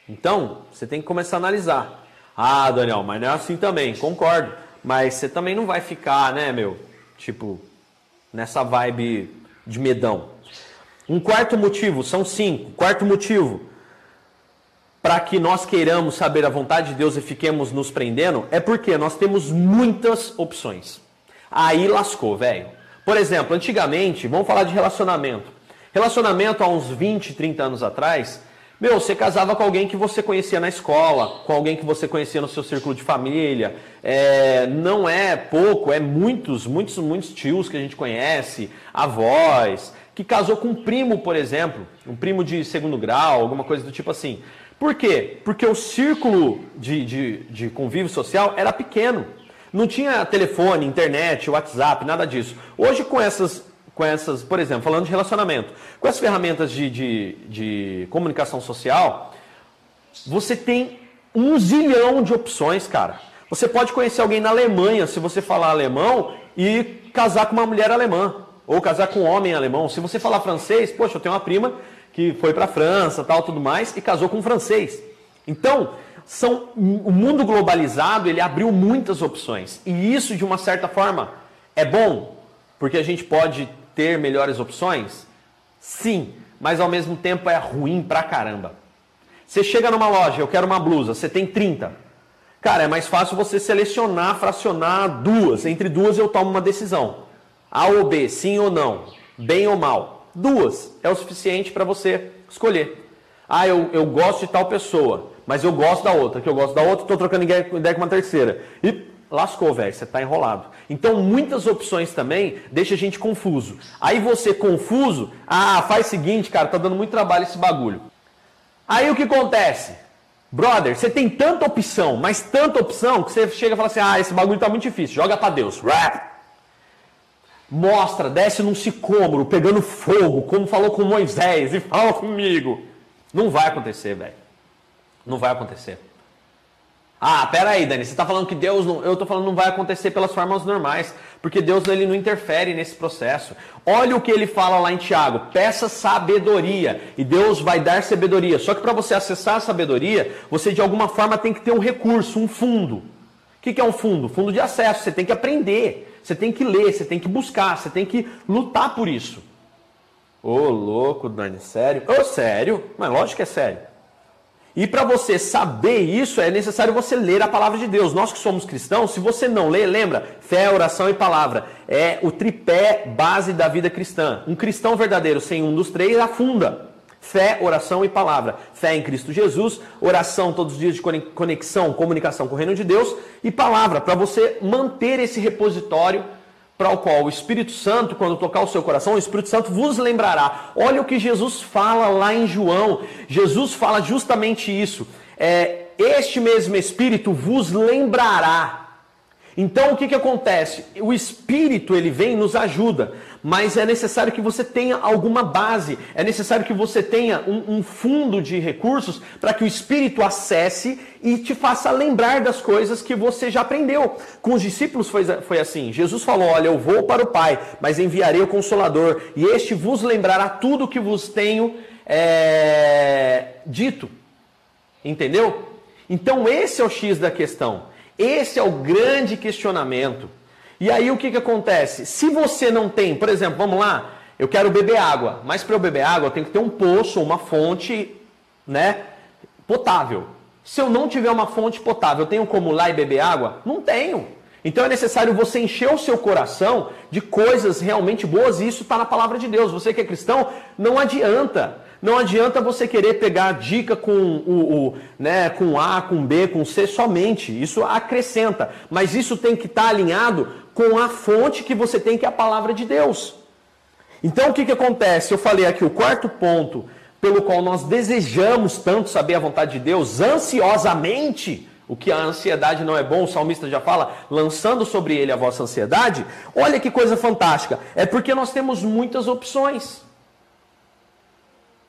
[0.07, 2.05] Então, você tem que começar a analisar.
[2.35, 4.53] Ah, Daniel, mas não é assim também, concordo.
[4.83, 6.77] Mas você também não vai ficar, né, meu?
[7.17, 7.59] Tipo,
[8.31, 9.29] nessa vibe
[9.65, 10.29] de medão.
[11.09, 12.71] Um quarto motivo, são cinco.
[12.71, 13.67] Quarto motivo
[15.07, 18.97] para que nós queiramos saber a vontade de Deus e fiquemos nos prendendo é porque
[18.97, 20.99] nós temos muitas opções.
[21.49, 22.67] Aí lascou, velho.
[23.05, 25.49] Por exemplo, antigamente, vamos falar de relacionamento.
[25.93, 28.41] Relacionamento há uns 20, 30 anos atrás,
[28.79, 32.39] Meu, você casava com alguém que você conhecia na escola, com alguém que você conhecia
[32.39, 33.75] no seu círculo de família.
[34.03, 40.23] É, não é pouco, é muitos, muitos, muitos tios que a gente conhece, avós, que
[40.23, 44.11] casou com um primo, por exemplo, um primo de segundo grau, alguma coisa do tipo
[44.11, 44.43] assim.
[44.77, 45.39] Por quê?
[45.43, 49.25] Porque o círculo de, de, de convívio social era pequeno.
[49.73, 52.55] Não tinha telefone, internet, WhatsApp, nada disso.
[52.77, 53.65] Hoje, com essas
[53.97, 59.33] com essas, por exemplo, falando de relacionamento, com as ferramentas de, de, de comunicação social,
[60.25, 60.99] você tem
[61.33, 63.19] um zilhão de opções, cara.
[63.49, 67.89] Você pode conhecer alguém na Alemanha, se você falar alemão, e casar com uma mulher
[67.91, 68.35] alemã.
[68.67, 69.89] Ou casar com um homem alemão.
[69.89, 71.73] Se você falar francês, poxa, eu tenho uma prima
[72.13, 75.01] que foi para a França, tal, tudo mais, e casou com um francês.
[75.47, 75.91] Então,
[76.25, 79.81] são, o mundo globalizado, ele abriu muitas opções.
[79.85, 81.31] E isso, de uma certa forma,
[81.75, 82.37] é bom,
[82.77, 85.25] porque a gente pode ter melhores opções?
[85.79, 88.75] Sim, mas ao mesmo tempo é ruim pra caramba.
[89.47, 91.91] Você chega numa loja, eu quero uma blusa, você tem 30.
[92.61, 95.65] Cara, é mais fácil você selecionar, fracionar duas.
[95.65, 97.23] Entre duas eu tomo uma decisão.
[97.71, 99.05] A ou B, sim ou não,
[99.35, 100.27] bem ou mal.
[100.35, 103.09] Duas é o suficiente para você escolher.
[103.49, 106.75] Ah, eu, eu gosto de tal pessoa, mas eu gosto da outra, que eu gosto
[106.75, 108.61] da outra, estou trocando ideia com uma terceira.
[108.83, 110.67] E lascou, velho, você está enrolado.
[110.89, 113.77] Então, muitas opções também deixa a gente confuso.
[113.99, 118.01] Aí você confuso, ah, faz o seguinte, cara, tá dando muito trabalho esse bagulho.
[118.87, 119.93] Aí o que acontece?
[120.49, 124.19] Brother, você tem tanta opção, mas tanta opção, que você chega e fala assim, ah,
[124.19, 125.81] esse bagulho tá muito difícil, joga para Deus.
[127.69, 132.81] Mostra, desce num sicômoro, pegando fogo, como falou com Moisés, e fala comigo.
[133.33, 134.33] Não vai acontecer, velho.
[135.25, 135.99] Não vai acontecer.
[137.19, 139.03] Ah, pera aí, Dani, você está falando que Deus não.
[139.03, 142.93] Eu estou falando não vai acontecer pelas formas normais, porque Deus ele não interfere nesse
[142.93, 143.55] processo.
[143.83, 148.59] Olha o que ele fala lá em Tiago: peça sabedoria e Deus vai dar sabedoria.
[148.59, 151.79] Só que para você acessar a sabedoria, você de alguma forma tem que ter um
[151.79, 152.97] recurso, um fundo.
[152.97, 153.03] O
[153.61, 154.29] que, que é um fundo?
[154.29, 155.03] Fundo de acesso.
[155.03, 158.27] Você tem que aprender, você tem que ler, você tem que buscar, você tem que
[158.47, 159.41] lutar por isso.
[160.43, 162.03] Ô, louco, Dani, sério?
[162.07, 162.83] Ô, sério?
[162.95, 163.79] Mas lógico que é sério.
[164.77, 168.13] E para você saber isso, é necessário você ler a palavra de Deus.
[168.13, 171.65] Nós que somos cristãos, se você não lê, lembra, fé, oração e palavra.
[171.87, 174.43] É o tripé base da vida cristã.
[174.47, 176.91] Um cristão verdadeiro sem um dos três afunda.
[177.19, 178.57] Fé, oração e palavra.
[178.71, 182.83] Fé em Cristo Jesus, oração todos os dias de conexão, comunicação com o reino de
[182.83, 186.23] Deus e palavra, para você manter esse repositório
[186.77, 189.97] para o qual o Espírito Santo, quando tocar o seu coração, o Espírito Santo vos
[189.97, 190.71] lembrará.
[190.75, 193.01] Olha o que Jesus fala lá em João.
[193.27, 195.07] Jesus fala justamente isso.
[195.37, 198.87] É, este mesmo Espírito vos lembrará.
[199.57, 200.85] Então o que, que acontece?
[201.01, 203.13] O Espírito ele vem e nos ajuda,
[203.47, 207.81] mas é necessário que você tenha alguma base, é necessário que você tenha um, um
[207.81, 213.15] fundo de recursos para que o Espírito acesse e te faça lembrar das coisas que
[213.15, 214.17] você já aprendeu.
[214.41, 217.99] Com os discípulos foi, foi assim: Jesus falou: Olha, eu vou para o Pai, mas
[217.99, 224.09] enviarei o Consolador, e este vos lembrará tudo o que vos tenho é, dito.
[225.05, 225.69] Entendeu?
[226.09, 227.83] Então esse é o X da questão.
[228.19, 230.29] Esse é o grande questionamento.
[230.79, 232.05] E aí o que, que acontece?
[232.05, 235.79] Se você não tem, por exemplo, vamos lá, eu quero beber água, mas para eu
[235.79, 238.15] beber água eu tenho que ter um poço, uma fonte,
[238.65, 239.01] né,
[239.65, 240.27] potável.
[240.63, 243.61] Se eu não tiver uma fonte potável, eu tenho como ir lá e beber água?
[243.65, 244.27] Não tenho.
[244.63, 248.97] Então é necessário você encher o seu coração de coisas realmente boas, e isso está
[248.97, 249.71] na palavra de Deus.
[249.71, 251.77] Você que é cristão, não adianta.
[252.01, 256.63] Não adianta você querer pegar dica com o, o, né, com A, com B, com
[256.63, 257.49] C somente.
[257.49, 258.69] Isso acrescenta.
[258.89, 262.29] Mas isso tem que estar tá alinhado com a fonte que você tem, que é
[262.29, 263.33] a palavra de Deus.
[264.23, 265.33] Então o que, que acontece?
[265.33, 266.87] Eu falei aqui o quarto ponto
[267.19, 271.67] pelo qual nós desejamos tanto saber a vontade de Deus, ansiosamente.
[271.87, 275.35] O que a ansiedade não é bom, o salmista já fala, lançando sobre ele a
[275.35, 276.23] vossa ansiedade.
[276.55, 277.79] Olha que coisa fantástica.
[277.95, 280.03] É porque nós temos muitas opções.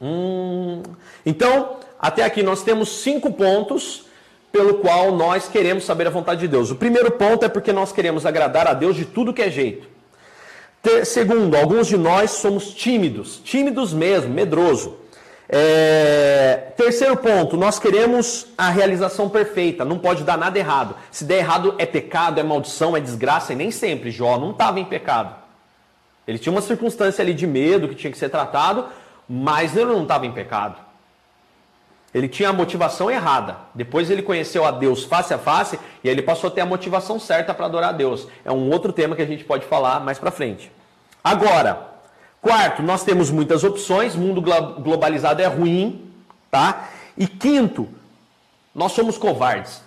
[0.01, 0.83] Hum.
[1.27, 4.07] Então, até aqui nós temos cinco pontos
[4.53, 6.71] pelo qual nós queremos saber a vontade de Deus.
[6.71, 9.87] O primeiro ponto é porque nós queremos agradar a Deus de tudo que é jeito.
[11.05, 14.97] Segundo, alguns de nós somos tímidos, tímidos mesmo, medroso.
[15.51, 20.95] É, terceiro ponto, nós queremos a realização perfeita, não pode dar nada errado.
[21.11, 24.79] Se der errado é pecado, é maldição, é desgraça, e nem sempre Jó não estava
[24.79, 25.35] em pecado.
[26.27, 28.87] Ele tinha uma circunstância ali de medo que tinha que ser tratado,
[29.29, 30.77] mas ele não estava em pecado.
[32.15, 33.57] Ele tinha a motivação errada.
[33.75, 36.67] Depois ele conheceu a Deus face a face e aí ele passou a ter a
[36.67, 38.27] motivação certa para adorar a Deus.
[38.45, 40.73] É um outro tema que a gente pode falar mais para frente.
[41.23, 41.87] Agora,
[42.41, 44.17] quarto, nós temos muitas opções.
[44.17, 46.11] Mundo globalizado é ruim.
[46.51, 46.89] tá?
[47.17, 47.89] E quinto,
[48.75, 49.83] nós somos covardes.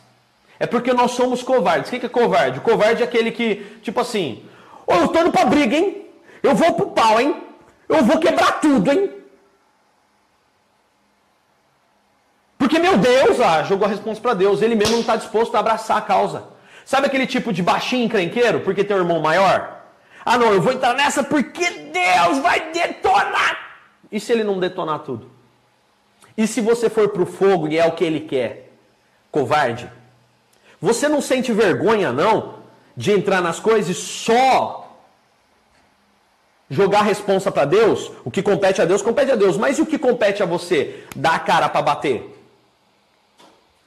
[0.60, 1.92] É porque nós somos covardes.
[1.92, 2.60] O que é covarde?
[2.60, 4.44] O covarde é aquele que, tipo assim,
[4.86, 6.06] oh, eu tô indo pra briga, hein?
[6.44, 7.36] Eu vou pro pau, hein?
[7.90, 9.10] Eu vou quebrar tudo, hein?
[12.72, 14.62] Porque, meu Deus, ah, jogou a resposta para Deus.
[14.62, 16.46] Ele mesmo não está disposto a abraçar a causa.
[16.86, 18.62] Sabe aquele tipo de baixinho encrenqueiro?
[18.62, 19.82] Porque tem um irmão maior?
[20.24, 23.58] Ah, não, eu vou entrar nessa porque Deus vai detonar.
[24.10, 25.30] E se ele não detonar tudo?
[26.38, 28.72] E se você for para o fogo e é o que ele quer?
[29.30, 29.92] Covarde.
[30.80, 32.60] Você não sente vergonha, não,
[32.96, 34.98] de entrar nas coisas só
[36.70, 38.14] jogar a responsa para Deus?
[38.24, 39.58] O que compete a Deus, compete a Deus.
[39.58, 41.04] Mas e o que compete a você?
[41.14, 42.31] Dar a cara para bater?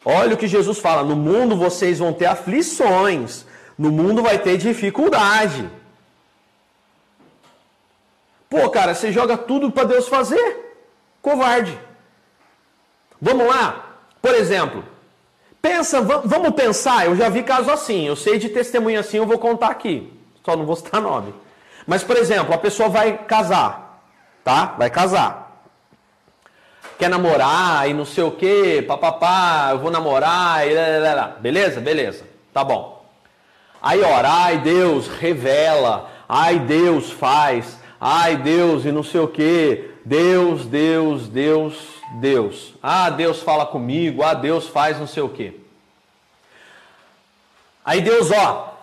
[0.04, 3.46] Olha o que Jesus fala: no mundo vocês vão ter aflições,
[3.78, 5.68] no mundo vai ter dificuldade.
[8.48, 10.78] Pô, cara, você joga tudo para Deus fazer?
[11.20, 11.76] Covarde.
[13.20, 13.96] Vamos lá?
[14.20, 14.84] Por exemplo,
[15.60, 19.38] pensa, vamos pensar, eu já vi caso assim, eu sei de testemunho assim, eu vou
[19.38, 20.12] contar aqui.
[20.44, 21.34] Só não vou citar nome.
[21.86, 24.02] Mas, por exemplo, a pessoa vai casar,
[24.44, 24.74] tá?
[24.78, 25.43] Vai casar.
[26.98, 31.26] Quer namorar e não sei o que, papapá, eu vou namorar e lá, lá, lá.
[31.40, 31.80] Beleza?
[31.80, 32.24] Beleza.
[32.52, 33.04] Tá bom.
[33.82, 39.90] Aí ora, ai Deus, revela, ai Deus faz, ai Deus e não sei o que,
[40.04, 41.74] Deus, Deus, Deus,
[42.20, 42.74] Deus.
[42.82, 45.60] Ah, Deus fala comigo, ah, Deus faz não sei o que.
[47.84, 48.73] Aí Deus, ó,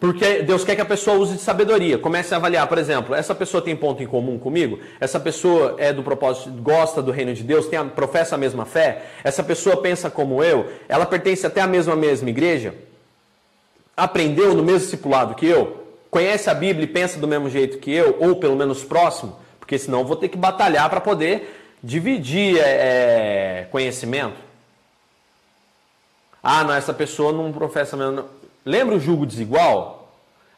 [0.00, 1.98] porque Deus quer que a pessoa use de sabedoria.
[1.98, 4.80] Comece a avaliar, por exemplo, essa pessoa tem ponto em comum comigo?
[4.98, 8.64] Essa pessoa é do propósito, gosta do reino de Deus, tem a, professa a mesma
[8.64, 9.02] fé?
[9.22, 10.72] Essa pessoa pensa como eu?
[10.88, 12.74] Ela pertence até a mesma mesma igreja?
[13.96, 15.80] Aprendeu no mesmo discipulado que eu?
[16.10, 19.78] conhece a Bíblia e pensa do mesmo jeito que eu, ou pelo menos próximo, porque
[19.78, 24.36] senão vou ter que batalhar para poder dividir é, é, conhecimento.
[26.42, 28.24] Ah, não, essa pessoa não professa mesmo.
[28.64, 30.00] Lembra o jugo desigual?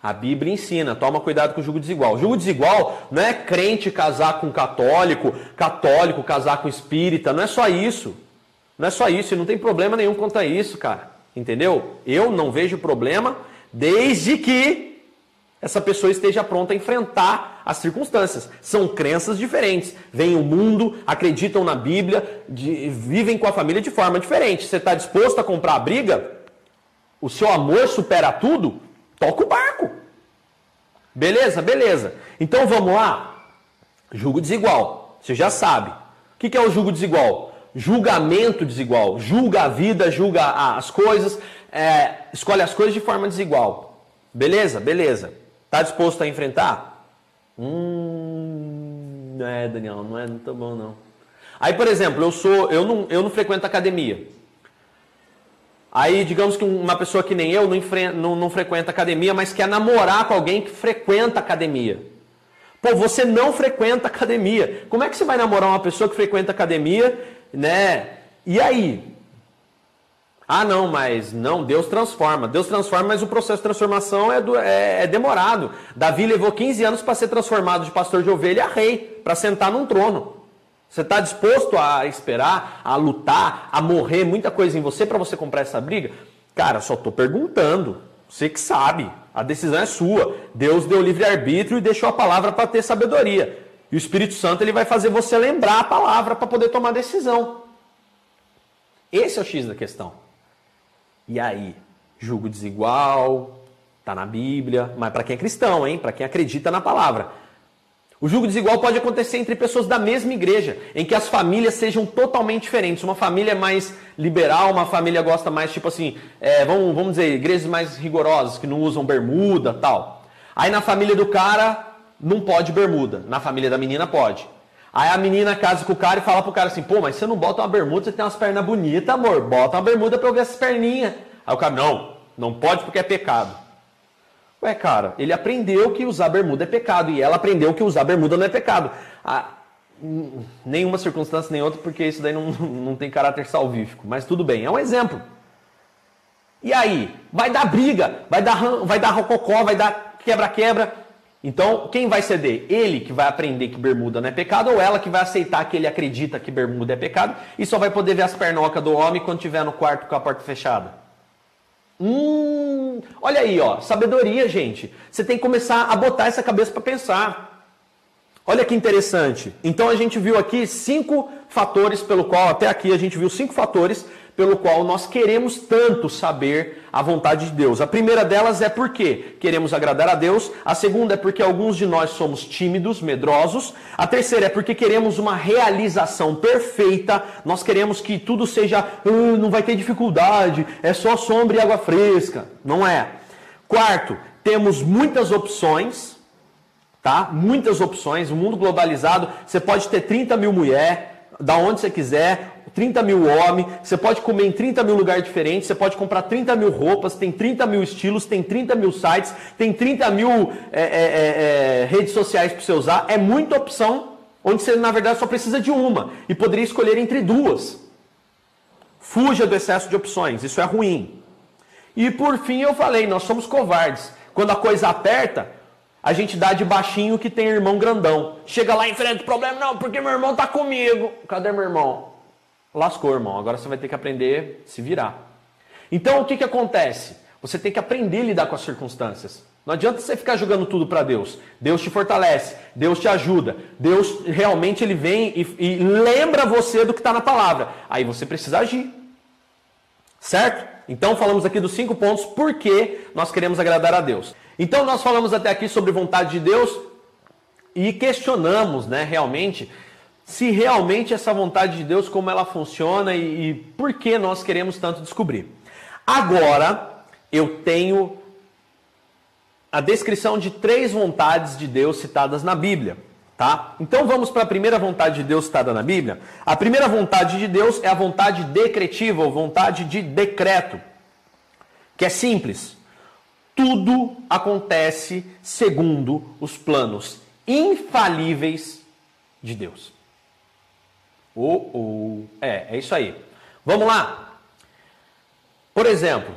[0.03, 2.15] A Bíblia ensina, toma cuidado com o jugo desigual.
[2.15, 7.47] O jugo desigual não é crente casar com católico, católico casar com espírita, não é
[7.47, 8.17] só isso.
[8.77, 11.13] Não é só isso, e não tem problema nenhum quanto a isso, cara.
[11.37, 11.99] Entendeu?
[12.05, 13.37] Eu não vejo problema
[13.73, 15.01] desde que
[15.61, 18.51] essa pessoa esteja pronta a enfrentar as circunstâncias.
[18.61, 19.95] São crenças diferentes.
[20.13, 24.67] Vêm o mundo, acreditam na Bíblia, de, vivem com a família de forma diferente.
[24.67, 26.42] Você está disposto a comprar a briga?
[27.23, 28.81] O seu amor supera tudo?
[29.17, 29.89] Toca o barco.
[31.15, 31.63] Beleza?
[31.63, 32.15] Beleza.
[32.41, 33.47] Então vamos lá?
[34.13, 35.19] Julgo desigual.
[35.23, 35.91] Você já sabe.
[35.91, 35.95] O
[36.39, 37.55] que é o julgo desigual?
[37.77, 39.21] Julgamento desigual.
[39.21, 41.39] Julga a vida, julga as coisas,
[41.71, 44.05] é, escolhe as coisas de forma desigual.
[44.35, 44.81] Beleza?
[44.81, 45.33] Beleza.
[45.71, 47.07] Tá disposto a enfrentar?
[47.57, 50.97] Hum, não é, Daniel, não é tá bom não.
[51.61, 54.27] Aí, por exemplo, eu sou, eu não, eu não frequento academia.
[55.95, 57.79] Aí, digamos que uma pessoa que nem eu não,
[58.15, 62.01] não, não frequenta academia, mas quer namorar com alguém que frequenta academia.
[62.81, 64.87] Pô, você não frequenta academia.
[64.89, 67.21] Como é que você vai namorar uma pessoa que frequenta academia,
[67.53, 68.09] né?
[68.47, 69.13] E aí?
[70.49, 72.49] Ah, não, mas não, Deus transforma.
[72.49, 75.73] Deus transforma, mas o processo de transformação é, do, é, é demorado.
[75.95, 79.71] Davi levou 15 anos para ser transformado de pastor de ovelha a rei, para sentar
[79.71, 80.42] num trono.
[80.93, 85.35] Você está disposto a esperar, a lutar, a morrer muita coisa em você para você
[85.35, 86.11] comprar essa briga?
[86.55, 88.03] Cara, só estou perguntando.
[88.29, 89.11] Você que sabe.
[89.33, 90.37] A decisão é sua.
[90.55, 93.59] Deus deu livre-arbítrio e deixou a palavra para ter sabedoria.
[93.91, 97.63] E o Espírito Santo ele vai fazer você lembrar a palavra para poder tomar decisão.
[99.11, 100.13] Esse é o X da questão.
[101.27, 101.75] E aí?
[102.19, 103.65] Julgo desigual,
[104.05, 105.97] tá na Bíblia, mas para quem é cristão, hein?
[105.97, 107.41] Para quem acredita na palavra.
[108.23, 112.07] O julgo desigual pode acontecer entre pessoas da mesma igreja, em que as famílias sejam
[112.07, 113.03] totalmente diferentes.
[113.03, 117.35] Uma família é mais liberal, uma família gosta mais, tipo assim, é, vamos, vamos dizer,
[117.35, 120.25] igrejas mais rigorosas, que não usam bermuda tal.
[120.55, 123.25] Aí na família do cara, não pode bermuda.
[123.27, 124.49] Na família da menina, pode.
[124.93, 127.27] Aí a menina casa com o cara e fala pro cara assim, pô, mas você
[127.27, 129.41] não bota uma bermuda, você tem umas pernas bonitas, amor.
[129.41, 131.13] Bota uma bermuda pra eu ver essas perninhas.
[131.45, 133.62] Aí o cara, não, não pode porque é pecado.
[134.63, 138.37] Ué, cara, ele aprendeu que usar bermuda é pecado e ela aprendeu que usar bermuda
[138.37, 138.93] não é pecado.
[139.25, 139.49] Ah,
[140.65, 144.07] nenhuma circunstância nem outra, porque isso daí não, não tem caráter salvífico.
[144.07, 145.21] Mas tudo bem, é um exemplo.
[146.63, 147.13] E aí?
[147.33, 150.95] Vai dar briga, vai dar, vai dar rococó, vai dar quebra-quebra.
[151.43, 152.67] Então, quem vai ceder?
[152.69, 155.77] Ele que vai aprender que bermuda não é pecado ou ela que vai aceitar que
[155.77, 159.21] ele acredita que bermuda é pecado e só vai poder ver as pernocas do homem
[159.21, 161.02] quando estiver no quarto com a porta fechada?
[162.05, 164.93] Hum, olha aí, ó, sabedoria, gente.
[165.09, 167.69] Você tem que começar a botar essa cabeça para pensar.
[168.45, 169.55] Olha que interessante.
[169.63, 173.55] Então a gente viu aqui cinco fatores pelo qual, até aqui a gente viu cinco
[173.55, 174.05] fatores
[174.37, 177.81] pelo qual nós queremos tanto saber a vontade de Deus.
[177.81, 181.87] A primeira delas é porque queremos agradar a Deus, a segunda é porque alguns de
[181.87, 188.19] nós somos tímidos, medrosos, a terceira é porque queremos uma realização perfeita, nós queremos que
[188.19, 192.47] tudo seja, ah, não vai ter dificuldade, é só sombra e água fresca.
[192.65, 193.09] Não é.
[193.69, 196.17] Quarto, temos muitas opções,
[197.03, 197.31] tá?
[197.33, 202.52] Muitas opções, o mundo globalizado, você pode ter 30 mil mulheres, da onde você quiser,
[202.75, 206.57] 30 mil homens, você pode comer em 30 mil lugares diferentes, você pode comprar 30
[206.57, 210.83] mil roupas, tem 30 mil estilos, tem 30 mil sites, tem 30 mil é, é,
[210.83, 213.05] é, é, redes sociais para você usar.
[213.09, 217.21] É muita opção, onde você, na verdade, só precisa de uma e poderia escolher entre
[217.21, 217.79] duas.
[218.99, 221.23] Fuja do excesso de opções, isso é ruim.
[221.95, 224.13] E por fim, eu falei, nós somos covardes.
[224.33, 225.51] Quando a coisa aperta,
[226.03, 228.37] a gente dá de baixinho que tem irmão grandão.
[228.47, 231.13] Chega lá enfrenta o problema, não, porque meu irmão tá comigo.
[231.29, 232.12] Cadê meu irmão?
[232.75, 233.39] Lascou, irmão.
[233.39, 235.31] Agora você vai ter que aprender a se virar.
[235.91, 237.17] Então o que, que acontece?
[237.41, 239.45] Você tem que aprender a lidar com as circunstâncias.
[239.65, 241.39] Não adianta você ficar jogando tudo para Deus.
[241.61, 246.93] Deus te fortalece, Deus te ajuda, Deus realmente ele vem e, e lembra você do
[246.93, 247.69] que está na palavra.
[247.89, 248.93] Aí você precisa agir.
[250.19, 250.67] Certo?
[250.89, 254.35] Então falamos aqui dos cinco pontos por que nós queremos agradar a Deus.
[254.59, 256.71] Então nós falamos até aqui sobre vontade de Deus
[257.75, 259.71] e questionamos, né, realmente,
[260.25, 264.79] se realmente essa vontade de Deus, como ela funciona e, e por que nós queremos
[264.79, 265.47] tanto descobrir.
[266.07, 268.19] Agora, eu tenho
[269.71, 272.97] a descrição de três vontades de Deus citadas na Bíblia.
[273.37, 273.75] Tá?
[273.81, 276.21] Então vamos para a primeira vontade de Deus citada na Bíblia.
[276.45, 280.81] A primeira vontade de Deus é a vontade decretiva ou vontade de decreto,
[281.97, 282.77] que é simples.
[283.57, 288.81] Tudo acontece segundo os planos infalíveis
[289.43, 289.93] de Deus.
[291.35, 292.25] Oh.
[292.41, 293.17] É, é isso aí.
[293.65, 294.39] Vamos lá.
[295.75, 296.35] Por exemplo,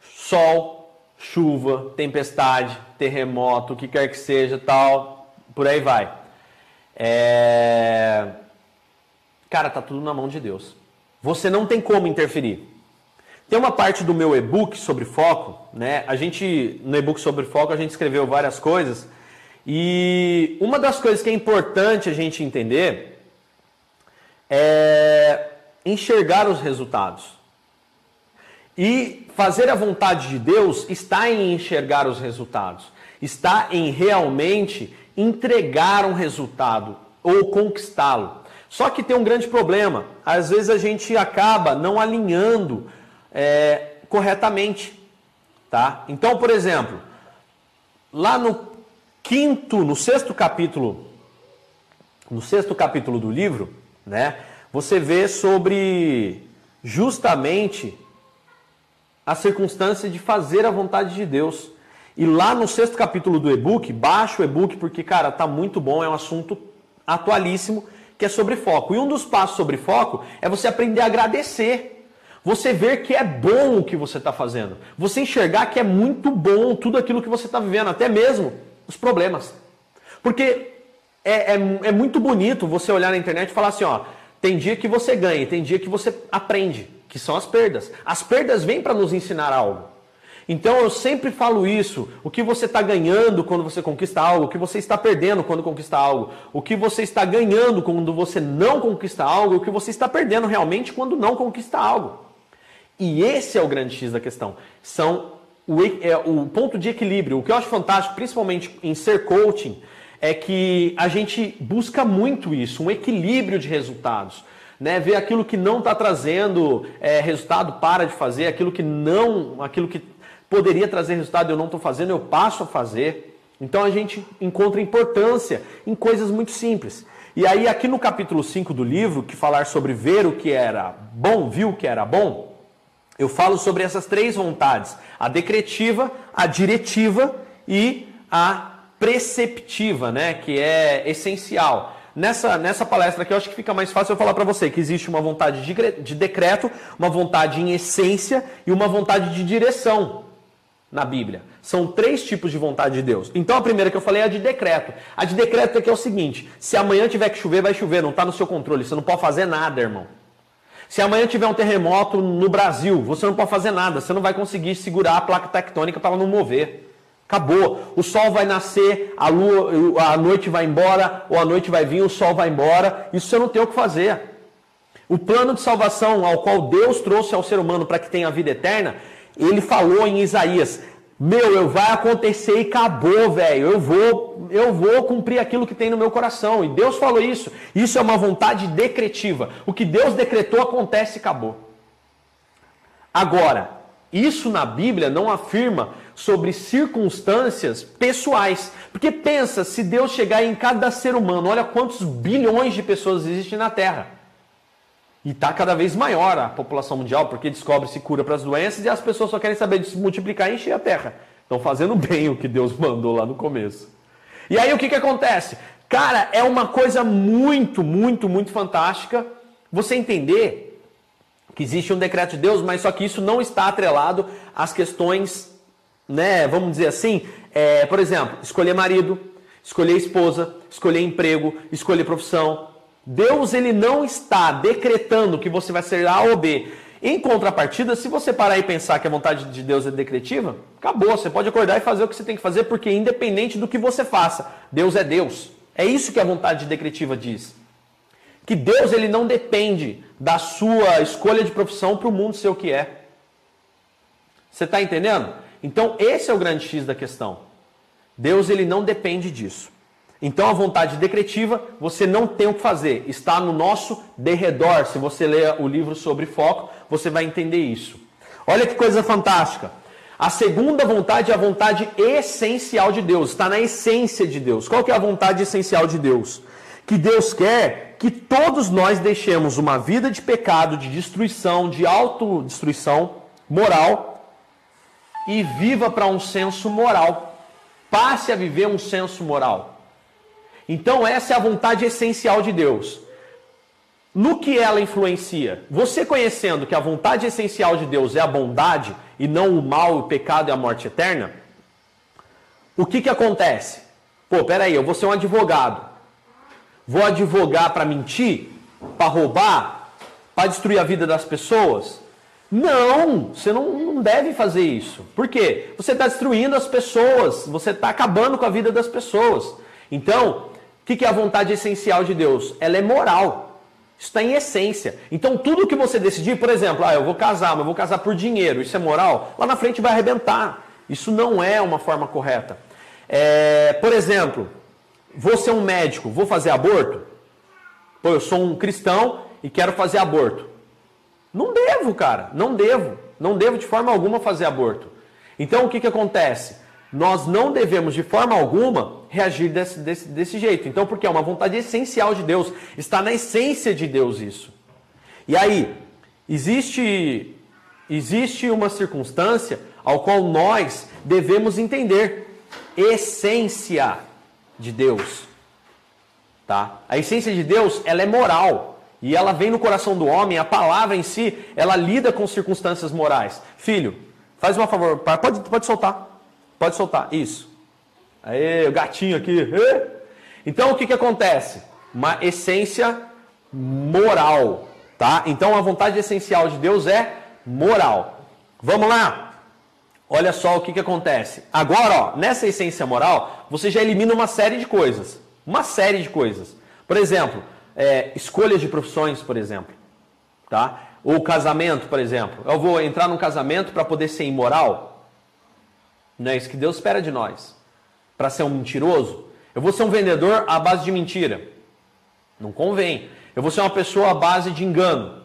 [0.00, 6.10] sol, chuva, tempestade, terremoto, o que quer que seja, tal, por aí vai.
[6.96, 8.28] É...
[9.48, 10.74] Cara, tá tudo na mão de Deus.
[11.22, 12.66] Você não tem como interferir.
[13.48, 16.04] Tem uma parte do meu e-book sobre foco, né?
[16.06, 19.08] A gente no e-book sobre foco a gente escreveu várias coisas
[19.66, 23.09] e uma das coisas que é importante a gente entender
[24.50, 25.48] é
[25.86, 27.38] enxergar os resultados.
[28.76, 32.86] E fazer a vontade de Deus está em enxergar os resultados,
[33.22, 38.40] está em realmente entregar um resultado ou conquistá-lo.
[38.68, 40.06] Só que tem um grande problema.
[40.24, 42.90] Às vezes a gente acaba não alinhando
[43.32, 44.98] é, corretamente.
[45.70, 46.04] Tá?
[46.08, 47.00] Então, por exemplo,
[48.12, 48.68] lá no
[49.22, 51.06] quinto, no sexto capítulo,
[52.30, 53.79] no sexto capítulo do livro,
[54.10, 54.36] né?
[54.72, 56.42] Você vê sobre
[56.82, 57.96] justamente
[59.24, 61.70] a circunstância de fazer a vontade de Deus.
[62.16, 66.02] E lá no sexto capítulo do e-book, baixa o e-book porque, cara, tá muito bom,
[66.02, 66.58] é um assunto
[67.06, 67.84] atualíssimo
[68.18, 68.94] que é sobre foco.
[68.94, 72.08] E um dos passos sobre foco é você aprender a agradecer.
[72.44, 74.76] Você ver que é bom o que você está fazendo.
[74.98, 78.52] Você enxergar que é muito bom tudo aquilo que você está vivendo, até mesmo
[78.88, 79.54] os problemas.
[80.22, 80.79] Porque
[81.24, 84.02] é, é, é muito bonito você olhar na internet e falar assim, ó,
[84.40, 87.92] tem dia que você ganha, tem dia que você aprende, que são as perdas.
[88.04, 89.90] As perdas vêm para nos ensinar algo.
[90.48, 94.48] Então eu sempre falo isso: o que você está ganhando quando você conquista algo, o
[94.48, 98.80] que você está perdendo quando conquista algo, o que você está ganhando quando você não
[98.80, 102.24] conquista algo, o que você está perdendo realmente quando não conquista algo.
[102.98, 104.56] E esse é o grande X da questão.
[104.82, 105.34] São
[105.68, 107.38] o, é, o ponto de equilíbrio.
[107.38, 109.80] O que eu acho fantástico, principalmente em ser coaching,
[110.20, 114.44] é que a gente busca muito isso, um equilíbrio de resultados.
[114.78, 119.62] Né, ver aquilo que não está trazendo é, resultado, para de fazer, aquilo que não,
[119.62, 120.02] aquilo que
[120.48, 123.38] poderia trazer resultado eu não estou fazendo, eu passo a fazer.
[123.60, 127.04] Então a gente encontra importância em coisas muito simples.
[127.36, 130.94] E aí, aqui no capítulo 5 do livro, que falar sobre ver o que era
[131.12, 132.58] bom, viu o que era bom,
[133.18, 137.36] eu falo sobre essas três vontades: a decretiva, a diretiva
[137.68, 138.69] e a
[139.00, 141.96] preceptiva, né, que é essencial.
[142.14, 144.78] Nessa, nessa palestra aqui, eu acho que fica mais fácil eu falar para você que
[144.78, 150.24] existe uma vontade de, de decreto, uma vontade em essência e uma vontade de direção
[150.92, 151.42] na Bíblia.
[151.62, 153.30] São três tipos de vontade de Deus.
[153.34, 154.92] Então a primeira que eu falei é a de decreto.
[155.16, 158.02] A de decreto é que é o seguinte: se amanhã tiver que chover, vai chover,
[158.02, 160.06] não está no seu controle, você não pode fazer nada, irmão.
[160.90, 164.34] Se amanhã tiver um terremoto no Brasil, você não pode fazer nada, você não vai
[164.34, 166.89] conseguir segurar a placa tectônica para ela não mover.
[167.30, 167.92] Acabou.
[167.94, 172.02] O sol vai nascer, a lua, a noite vai embora, ou a noite vai vir,
[172.02, 173.08] o sol vai embora.
[173.12, 174.20] Isso você não tem o que fazer.
[175.08, 178.32] O plano de salvação ao qual Deus trouxe ao ser humano para que tenha a
[178.32, 178.96] vida eterna,
[179.38, 180.82] ele falou em Isaías:
[181.20, 183.70] Meu, eu vai acontecer e acabou, velho.
[183.70, 186.64] Eu vou, eu vou cumprir aquilo que tem no meu coração.
[186.64, 187.52] E Deus falou isso.
[187.72, 189.50] Isso é uma vontade decretiva.
[189.64, 191.56] O que Deus decretou acontece e acabou.
[193.14, 193.79] Agora,
[194.12, 198.72] isso na Bíblia não afirma sobre circunstâncias pessoais.
[198.90, 203.58] Porque pensa, se Deus chegar em cada ser humano, olha quantos bilhões de pessoas existem
[203.58, 204.08] na Terra.
[205.24, 208.88] E está cada vez maior a população mundial, porque descobre-se cura para as doenças e
[208.88, 211.14] as pessoas só querem saber de se multiplicar e encher a Terra.
[211.42, 213.88] Estão fazendo bem o que Deus mandou lá no começo.
[214.48, 215.56] E aí o que, que acontece?
[215.88, 219.26] Cara, é uma coisa muito, muito, muito fantástica
[219.72, 220.69] você entender
[221.60, 224.24] que existe um decreto de Deus, mas só que isso não está atrelado
[224.56, 225.54] às questões,
[226.08, 229.20] né, vamos dizer assim, é, por exemplo, escolher marido,
[229.62, 232.68] escolher esposa, escolher emprego, escolher profissão.
[233.04, 236.72] Deus ele não está decretando que você vai ser A ou B.
[237.02, 241.10] Em contrapartida, se você parar e pensar que a vontade de Deus é decretiva, acabou.
[241.10, 243.76] Você pode acordar e fazer o que você tem que fazer, porque independente do que
[243.76, 245.50] você faça, Deus é Deus.
[245.74, 247.60] É isso que a vontade decretiva diz
[248.50, 252.54] que Deus ele não depende da sua escolha de profissão para o mundo ser o
[252.54, 253.06] que é.
[254.52, 255.32] Você está entendendo?
[255.62, 257.38] Então esse é o grande X da questão.
[258.18, 259.70] Deus ele não depende disso.
[260.20, 264.84] Então a vontade decretiva você não tem o que fazer, está no nosso derredor.
[264.84, 267.98] Se você ler o livro sobre foco, você vai entender isso.
[268.46, 269.72] Olha que coisa fantástica.
[270.18, 274.68] A segunda vontade é a vontade essencial de Deus, está na essência de Deus.
[274.68, 276.42] Qual que é a vontade essencial de Deus?
[276.86, 283.16] Que Deus quer que todos nós deixemos uma vida de pecado, de destruição, de autodestruição
[283.48, 284.24] moral
[285.28, 287.38] e viva para um senso moral.
[287.90, 289.82] Passe a viver um senso moral.
[290.66, 293.00] Então, essa é a vontade essencial de Deus.
[294.14, 295.66] No que ela influencia?
[295.70, 299.98] Você conhecendo que a vontade essencial de Deus é a bondade e não o mal,
[299.98, 301.32] o pecado e a morte eterna,
[302.78, 303.82] o que, que acontece?
[304.26, 305.89] Pô, peraí, eu vou ser um advogado.
[306.90, 308.48] Vou advogar para mentir?
[308.98, 309.92] Para roubar?
[310.34, 312.00] Para destruir a vida das pessoas?
[312.50, 315.06] Não, você não, não deve fazer isso.
[315.14, 315.72] Por quê?
[315.76, 319.54] Você está destruindo as pessoas, você está acabando com a vida das pessoas.
[319.88, 320.46] Então,
[320.82, 322.56] o que, que é a vontade essencial de Deus?
[322.58, 323.60] Ela é moral.
[323.96, 324.98] Está em essência.
[325.12, 327.98] Então, tudo que você decidir, por exemplo, ah, eu vou casar, mas eu vou casar
[327.98, 329.36] por dinheiro, isso é moral?
[329.38, 330.66] Lá na frente vai arrebentar.
[330.88, 332.58] Isso não é uma forma correta.
[333.08, 334.48] É, por exemplo,
[335.14, 337.02] Vou ser um médico, vou fazer aborto?
[338.02, 340.48] Pô, eu sou um cristão e quero fazer aborto.
[341.32, 342.98] Não devo, cara, não devo.
[343.18, 344.88] Não devo de forma alguma fazer aborto.
[345.38, 346.56] Então o que, que acontece?
[346.92, 350.68] Nós não devemos de forma alguma reagir desse, desse, desse jeito.
[350.68, 354.52] Então, porque é uma vontade essencial de Deus, está na essência de Deus isso.
[355.28, 355.72] E aí,
[356.28, 357.36] existe,
[357.88, 362.28] existe uma circunstância ao qual nós devemos entender.
[362.76, 363.98] Essência
[364.60, 365.24] de Deus.
[366.46, 366.78] Tá?
[366.88, 368.78] A essência de Deus, ela é moral.
[369.02, 372.92] E ela vem no coração do homem, a palavra em si, ela lida com circunstâncias
[372.92, 373.40] morais.
[373.56, 373.96] Filho,
[374.38, 376.06] faz uma favor, pode, pode soltar.
[376.58, 377.48] Pode soltar, isso.
[378.22, 379.50] Aí, o gatinho aqui.
[380.44, 381.62] Então o que, que acontece?
[381.94, 383.00] Uma essência
[383.50, 384.68] moral.
[384.98, 385.22] Tá?
[385.24, 387.14] Então a vontade essencial de Deus é
[387.46, 388.26] moral.
[388.62, 389.29] Vamos lá?
[390.10, 391.44] Olha só o que, que acontece.
[391.52, 395.20] Agora, ó, nessa essência moral, você já elimina uma série de coisas.
[395.46, 396.56] Uma série de coisas.
[396.86, 397.42] Por exemplo,
[397.76, 399.72] é, escolhas de profissões, por exemplo.
[400.48, 400.88] Tá?
[401.04, 402.44] Ou casamento, por exemplo.
[402.44, 405.06] Eu vou entrar num casamento para poder ser imoral?
[406.18, 407.56] Não é isso que Deus espera de nós.
[408.18, 409.28] Para ser um mentiroso?
[409.54, 411.40] Eu vou ser um vendedor à base de mentira?
[412.38, 413.08] Não convém.
[413.34, 415.22] Eu vou ser uma pessoa à base de engano?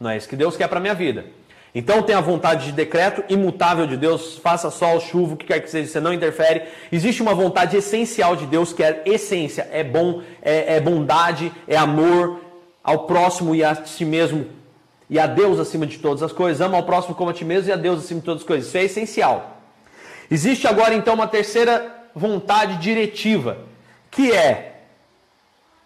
[0.00, 1.26] Não é isso que Deus quer para minha vida.
[1.74, 5.60] Então tem a vontade de decreto imutável de Deus, faça sol, chuva, o que quer
[5.60, 6.62] que seja, você não interfere.
[6.90, 11.76] Existe uma vontade essencial de Deus, que é essência, é bom, é, é bondade, é
[11.76, 12.40] amor
[12.82, 14.46] ao próximo e a si mesmo,
[15.10, 16.60] e a Deus acima de todas as coisas.
[16.60, 18.68] Ama ao próximo como a ti mesmo e a Deus acima de todas as coisas.
[18.68, 19.58] Isso é essencial.
[20.30, 23.58] Existe agora então uma terceira vontade diretiva,
[24.10, 24.82] que é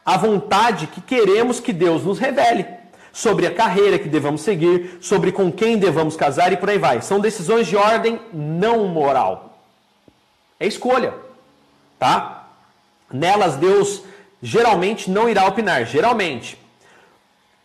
[0.04, 2.81] a vontade que queremos que Deus nos revele
[3.12, 7.02] sobre a carreira que devamos seguir, sobre com quem devamos casar e por aí vai.
[7.02, 9.58] São decisões de ordem não moral.
[10.58, 11.14] É escolha,
[11.98, 12.48] tá?
[13.12, 14.02] Nelas Deus
[14.42, 16.58] geralmente não irá opinar, geralmente.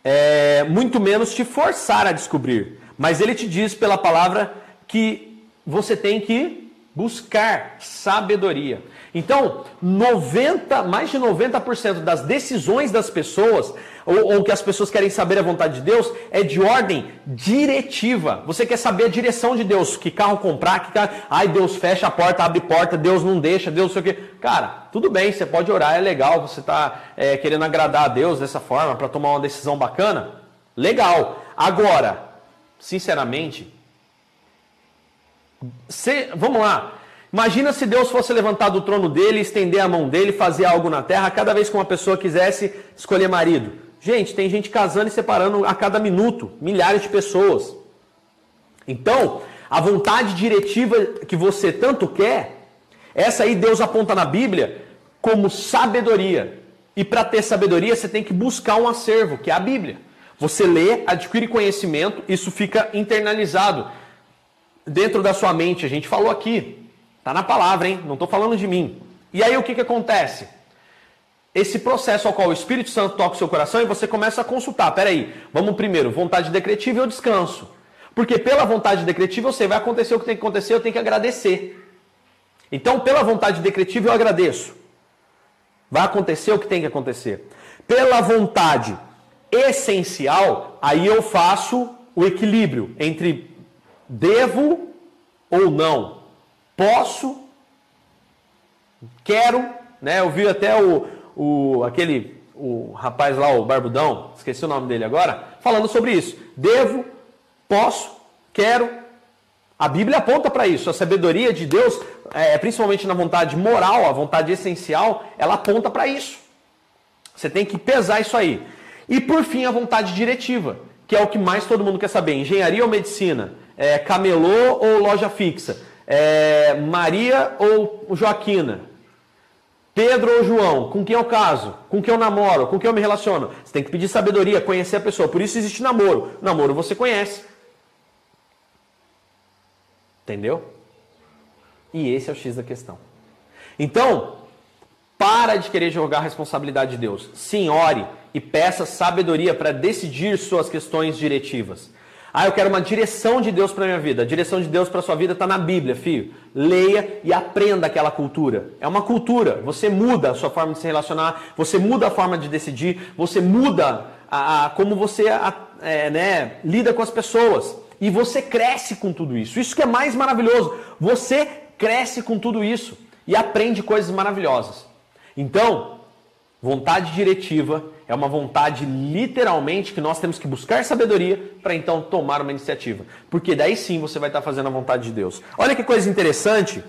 [0.04, 2.78] É, muito menos te forçar a descobrir.
[2.96, 4.54] Mas ele te diz pela palavra
[4.86, 8.82] que você tem que buscar sabedoria.
[9.18, 13.74] Então, 90, mais de 90% das decisões das pessoas,
[14.06, 18.44] ou, ou, que as pessoas querem saber a vontade de Deus, é de ordem diretiva.
[18.46, 21.10] Você quer saber a direção de Deus, que carro comprar, que carro...
[21.28, 24.22] Ai, Deus fecha a porta, abre porta, Deus não deixa, Deus não sei o quê.
[24.40, 28.38] Cara, tudo bem, você pode orar, é legal, você está é, querendo agradar a Deus
[28.38, 30.30] dessa forma, para tomar uma decisão bacana.
[30.76, 31.44] Legal.
[31.56, 32.22] Agora,
[32.78, 33.74] sinceramente,
[35.88, 36.97] se, vamos lá.
[37.32, 41.02] Imagina se Deus fosse levantar do trono dele, estender a mão dele, fazer algo na
[41.02, 43.72] terra, cada vez que uma pessoa quisesse escolher marido.
[44.00, 47.76] Gente, tem gente casando e separando a cada minuto, milhares de pessoas.
[48.86, 52.56] Então, a vontade diretiva que você tanto quer,
[53.14, 54.82] essa aí Deus aponta na Bíblia
[55.20, 56.62] como sabedoria.
[56.96, 59.98] E para ter sabedoria, você tem que buscar um acervo, que é a Bíblia.
[60.38, 63.90] Você lê, adquire conhecimento, isso fica internalizado
[64.86, 65.84] dentro da sua mente.
[65.84, 66.77] A gente falou aqui.
[67.28, 68.00] Está na palavra, hein?
[68.06, 69.02] Não estou falando de mim.
[69.34, 70.48] E aí o que, que acontece?
[71.54, 74.44] Esse processo ao qual o Espírito Santo toca o seu coração e você começa a
[74.44, 74.90] consultar.
[74.92, 77.68] Peraí, vamos primeiro, vontade decretiva e eu descanso.
[78.14, 80.98] Porque pela vontade decretiva sei, vai acontecer o que tem que acontecer, eu tenho que
[80.98, 81.86] agradecer.
[82.72, 84.74] Então, pela vontade decretiva eu agradeço.
[85.90, 87.46] Vai acontecer o que tem que acontecer.
[87.86, 88.96] Pela vontade
[89.52, 93.54] essencial, aí eu faço o equilíbrio entre
[94.08, 94.94] Devo
[95.50, 96.17] ou não?
[96.78, 97.42] Posso?
[99.24, 99.68] Quero?
[100.00, 100.20] Né?
[100.20, 105.04] Eu vi até o, o, aquele o rapaz lá, o Barbudão, esqueci o nome dele
[105.04, 106.38] agora, falando sobre isso.
[106.56, 107.04] Devo?
[107.68, 108.12] Posso?
[108.52, 108.88] Quero?
[109.76, 110.88] A Bíblia aponta para isso.
[110.88, 112.00] A sabedoria de Deus,
[112.32, 116.38] é, principalmente na vontade moral, a vontade essencial, ela aponta para isso.
[117.34, 118.64] Você tem que pesar isso aí.
[119.08, 122.34] E por fim, a vontade diretiva, que é o que mais todo mundo quer saber:
[122.34, 123.54] engenharia ou medicina?
[123.78, 125.80] é, camelô ou loja fixa?
[126.10, 128.80] É, Maria ou Joaquina?
[129.94, 130.90] Pedro ou João?
[130.90, 131.74] Com quem eu caso?
[131.90, 132.66] Com quem eu namoro?
[132.68, 133.50] Com quem eu me relaciono?
[133.62, 135.28] Você tem que pedir sabedoria, conhecer a pessoa.
[135.28, 136.38] Por isso existe namoro.
[136.40, 137.44] Namoro você conhece.
[140.22, 140.72] Entendeu?
[141.92, 142.98] E esse é o X da questão.
[143.78, 144.38] Então,
[145.18, 147.28] para de querer jogar a responsabilidade de Deus.
[147.34, 151.90] Sim, ore e peça sabedoria para decidir suas questões diretivas.
[152.40, 154.22] Ah, eu quero uma direção de Deus para minha vida.
[154.22, 156.32] A direção de Deus para sua vida está na Bíblia, filho.
[156.54, 158.70] Leia e aprenda aquela cultura.
[158.80, 159.60] É uma cultura.
[159.64, 163.40] Você muda a sua forma de se relacionar, você muda a forma de decidir, você
[163.40, 167.74] muda a, a como você a, é, né, lida com as pessoas.
[168.00, 169.58] E você cresce com tudo isso.
[169.58, 170.76] Isso que é mais maravilhoso.
[171.00, 171.44] Você
[171.76, 174.86] cresce com tudo isso e aprende coisas maravilhosas.
[175.36, 175.97] Então,
[176.60, 182.40] vontade diretiva é uma vontade literalmente que nós temos que buscar sabedoria para então tomar
[182.40, 183.04] uma iniciativa.
[183.30, 185.42] Porque daí sim você vai estar fazendo a vontade de Deus.
[185.56, 186.82] Olha que coisa interessante.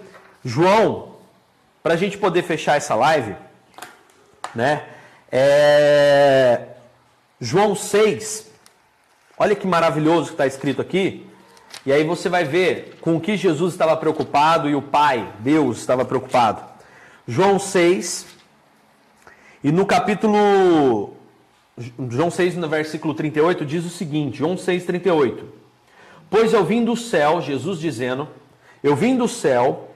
[0.43, 1.15] João,
[1.83, 3.35] para a gente poder fechar essa live,
[4.55, 4.83] né?
[5.31, 6.61] É...
[7.39, 8.49] João 6.
[9.37, 11.25] Olha que maravilhoso que está escrito aqui.
[11.85, 15.79] E aí você vai ver com o que Jesus estava preocupado e o Pai, Deus,
[15.79, 16.61] estava preocupado.
[17.27, 18.25] João 6,
[19.63, 21.13] e no capítulo
[22.09, 25.45] João 6, no versículo 38, diz o seguinte: João 6, 38.
[26.29, 28.27] Pois eu vim do céu, Jesus dizendo,
[28.83, 29.89] eu vim do céu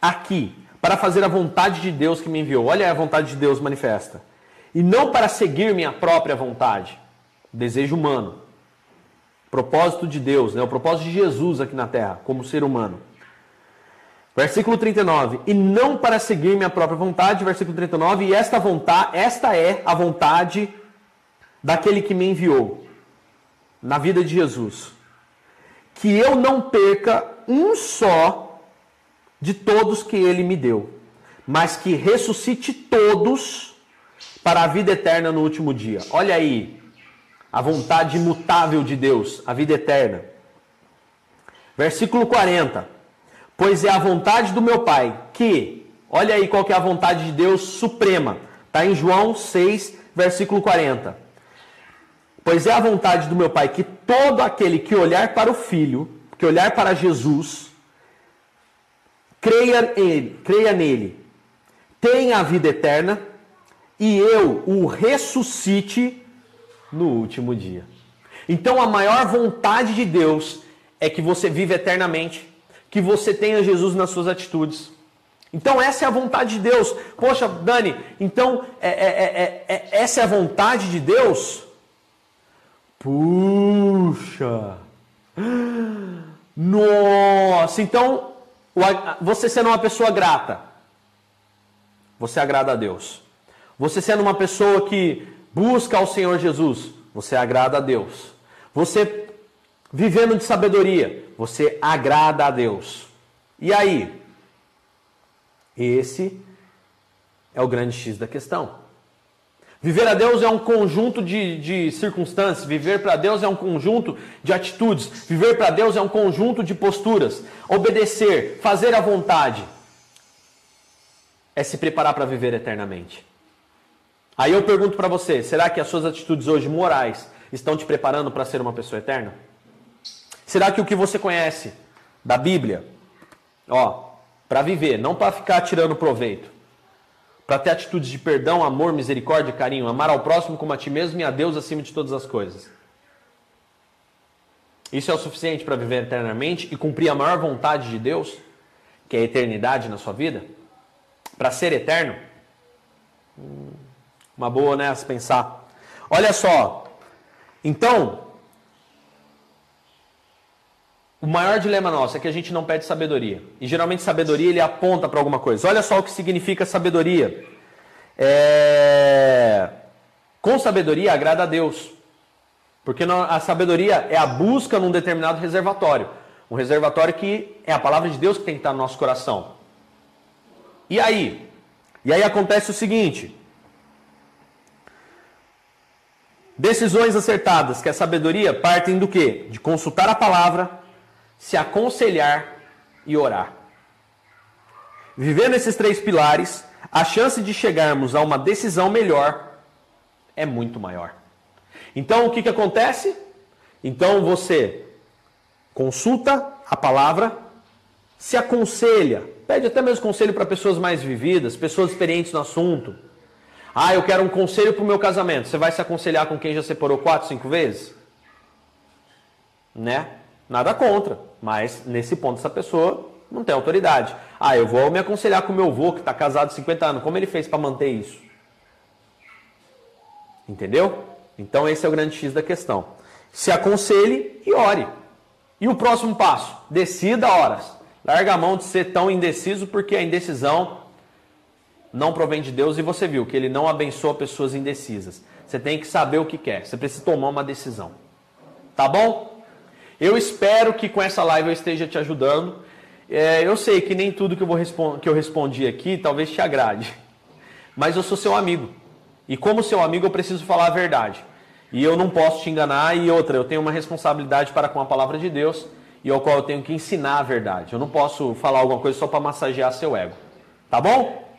[0.00, 2.66] aqui para fazer a vontade de Deus que me enviou.
[2.66, 4.22] Olha a vontade de Deus manifesta.
[4.74, 6.98] E não para seguir minha própria vontade,
[7.52, 8.38] desejo humano.
[9.50, 10.62] Propósito de Deus, né?
[10.62, 12.98] o propósito de Jesus aqui na terra, como ser humano.
[14.34, 15.40] Versículo 39.
[15.46, 19.94] E não para seguir minha própria vontade, versículo 39, e esta vontade, esta é a
[19.94, 20.72] vontade
[21.62, 22.86] daquele que me enviou
[23.82, 24.92] na vida de Jesus.
[25.94, 28.60] Que eu não perca um só
[29.40, 30.90] de todos que ele me deu,
[31.46, 33.76] mas que ressuscite todos
[34.42, 36.00] para a vida eterna no último dia.
[36.10, 36.80] Olha aí,
[37.52, 40.24] a vontade imutável de Deus, a vida eterna.
[41.76, 42.91] Versículo 40.
[43.62, 47.26] Pois é a vontade do meu Pai que, olha aí qual que é a vontade
[47.26, 48.38] de Deus suprema.
[48.66, 51.16] Está em João 6, versículo 40.
[52.42, 56.10] Pois é a vontade do meu Pai que todo aquele que olhar para o Filho,
[56.36, 57.70] que olhar para Jesus,
[59.40, 61.24] creia, ele, creia nele,
[62.00, 63.20] tenha a vida eterna
[63.96, 66.20] e eu o ressuscite
[66.92, 67.84] no último dia.
[68.48, 70.64] Então a maior vontade de Deus
[70.98, 72.50] é que você viva eternamente
[72.92, 74.90] que você tenha Jesus nas suas atitudes.
[75.50, 76.94] Então essa é a vontade de Deus.
[77.16, 81.64] Poxa, Dani, então é, é, é, essa é a vontade de Deus?
[82.98, 84.76] Puxa!
[86.54, 87.80] Nossa!
[87.80, 88.32] Então
[89.22, 90.60] você sendo uma pessoa grata,
[92.20, 93.22] você agrada a Deus.
[93.78, 98.32] Você sendo uma pessoa que busca ao Senhor Jesus, você agrada a Deus.
[98.74, 99.21] Você
[99.92, 103.06] vivendo de sabedoria, você agrada a Deus.
[103.58, 104.20] E aí?
[105.76, 106.40] Esse
[107.54, 108.80] é o grande X da questão.
[109.80, 114.16] Viver a Deus é um conjunto de, de circunstâncias, viver para Deus é um conjunto
[114.42, 117.42] de atitudes, viver para Deus é um conjunto de posturas.
[117.68, 119.64] Obedecer, fazer a vontade,
[121.56, 123.26] é se preparar para viver eternamente.
[124.38, 128.30] Aí eu pergunto para você: será que as suas atitudes hoje morais estão te preparando
[128.30, 129.34] para ser uma pessoa eterna?
[130.52, 131.72] Será que o que você conhece
[132.22, 132.84] da Bíblia,
[133.66, 134.10] ó,
[134.46, 136.50] para viver, não para ficar tirando proveito,
[137.46, 141.18] para ter atitudes de perdão, amor, misericórdia carinho, amar ao próximo como a ti mesmo
[141.18, 142.68] e a Deus acima de todas as coisas.
[144.92, 148.36] Isso é o suficiente para viver eternamente e cumprir a maior vontade de Deus,
[149.08, 150.44] que é a eternidade na sua vida?
[151.38, 152.14] Para ser eterno?
[154.36, 154.90] Uma boa, né?
[154.90, 155.66] A se pensar.
[156.10, 156.84] Olha só.
[157.64, 158.31] Então,
[161.22, 163.40] o maior dilema nosso é que a gente não pede sabedoria.
[163.60, 165.68] E geralmente sabedoria ele aponta para alguma coisa.
[165.68, 167.46] Olha só o que significa sabedoria.
[168.18, 169.68] É...
[170.40, 171.92] Com sabedoria agrada a Deus.
[172.84, 176.10] Porque a sabedoria é a busca num determinado reservatório.
[176.50, 179.52] Um reservatório que é a palavra de Deus que tem que estar no nosso coração.
[180.90, 181.48] E aí?
[182.04, 183.32] E aí acontece o seguinte:
[186.58, 189.46] decisões acertadas, que é a sabedoria, partem do quê?
[189.48, 190.81] De consultar a palavra,
[191.42, 192.62] se aconselhar
[193.04, 193.52] e orar.
[195.18, 199.58] Vivendo esses três pilares, a chance de chegarmos a uma decisão melhor
[200.36, 201.12] é muito maior.
[201.96, 203.16] Então, o que, que acontece?
[203.82, 204.84] Então, você
[205.74, 207.36] consulta a palavra,
[208.16, 212.94] se aconselha, pede até mesmo conselho para pessoas mais vividas, pessoas experientes no assunto.
[213.74, 215.48] Ah, eu quero um conselho para o meu casamento.
[215.48, 217.92] Você vai se aconselhar com quem já separou quatro, cinco vezes?
[219.74, 220.21] Né?
[220.52, 224.14] Nada contra, mas nesse ponto essa pessoa não tem autoridade.
[224.38, 227.02] Ah, eu vou me aconselhar com meu avô que está casado há 50 anos.
[227.02, 228.20] Como ele fez para manter isso?
[230.46, 231.04] Entendeu?
[231.38, 232.84] Então esse é o grande X da questão.
[233.32, 234.86] Se aconselhe e ore.
[235.58, 236.54] E o próximo passo?
[236.68, 237.74] Decida horas.
[238.04, 240.82] Larga a mão de ser tão indeciso, porque a indecisão
[241.90, 245.22] não provém de Deus e você viu que ele não abençoa pessoas indecisas.
[245.46, 246.66] Você tem que saber o que quer.
[246.66, 247.92] Você precisa tomar uma decisão.
[248.76, 249.31] Tá bom?
[250.02, 252.56] Eu espero que com essa live eu esteja te ajudando.
[253.08, 254.58] É, eu sei que nem tudo que eu, vou
[254.98, 256.92] que eu respondi aqui talvez te agrade,
[257.76, 258.70] mas eu sou seu amigo.
[259.28, 261.24] E como seu amigo, eu preciso falar a verdade.
[261.72, 262.96] E eu não posso te enganar.
[262.96, 265.66] E outra, eu tenho uma responsabilidade para com a palavra de Deus
[266.02, 267.72] e ao qual eu tenho que ensinar a verdade.
[267.72, 270.16] Eu não posso falar alguma coisa só para massagear seu ego.
[270.68, 271.30] Tá bom?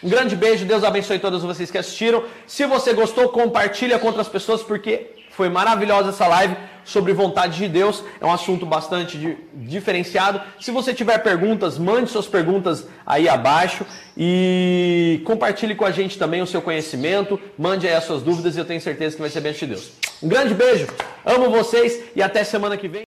[0.00, 2.22] Um grande beijo, Deus abençoe todos vocês que assistiram.
[2.46, 7.68] Se você gostou, compartilha com outras pessoas, porque foi maravilhosa essa live sobre vontade de
[7.68, 8.02] Deus.
[8.18, 10.40] É um assunto bastante de, diferenciado.
[10.58, 13.84] Se você tiver perguntas, mande suas perguntas aí abaixo
[14.16, 17.38] e compartilhe com a gente também o seu conhecimento.
[17.58, 19.90] Mande aí as suas dúvidas e eu tenho certeza que vai ser bem de Deus.
[20.22, 20.86] Um grande beijo,
[21.22, 23.04] amo vocês e até semana que vem.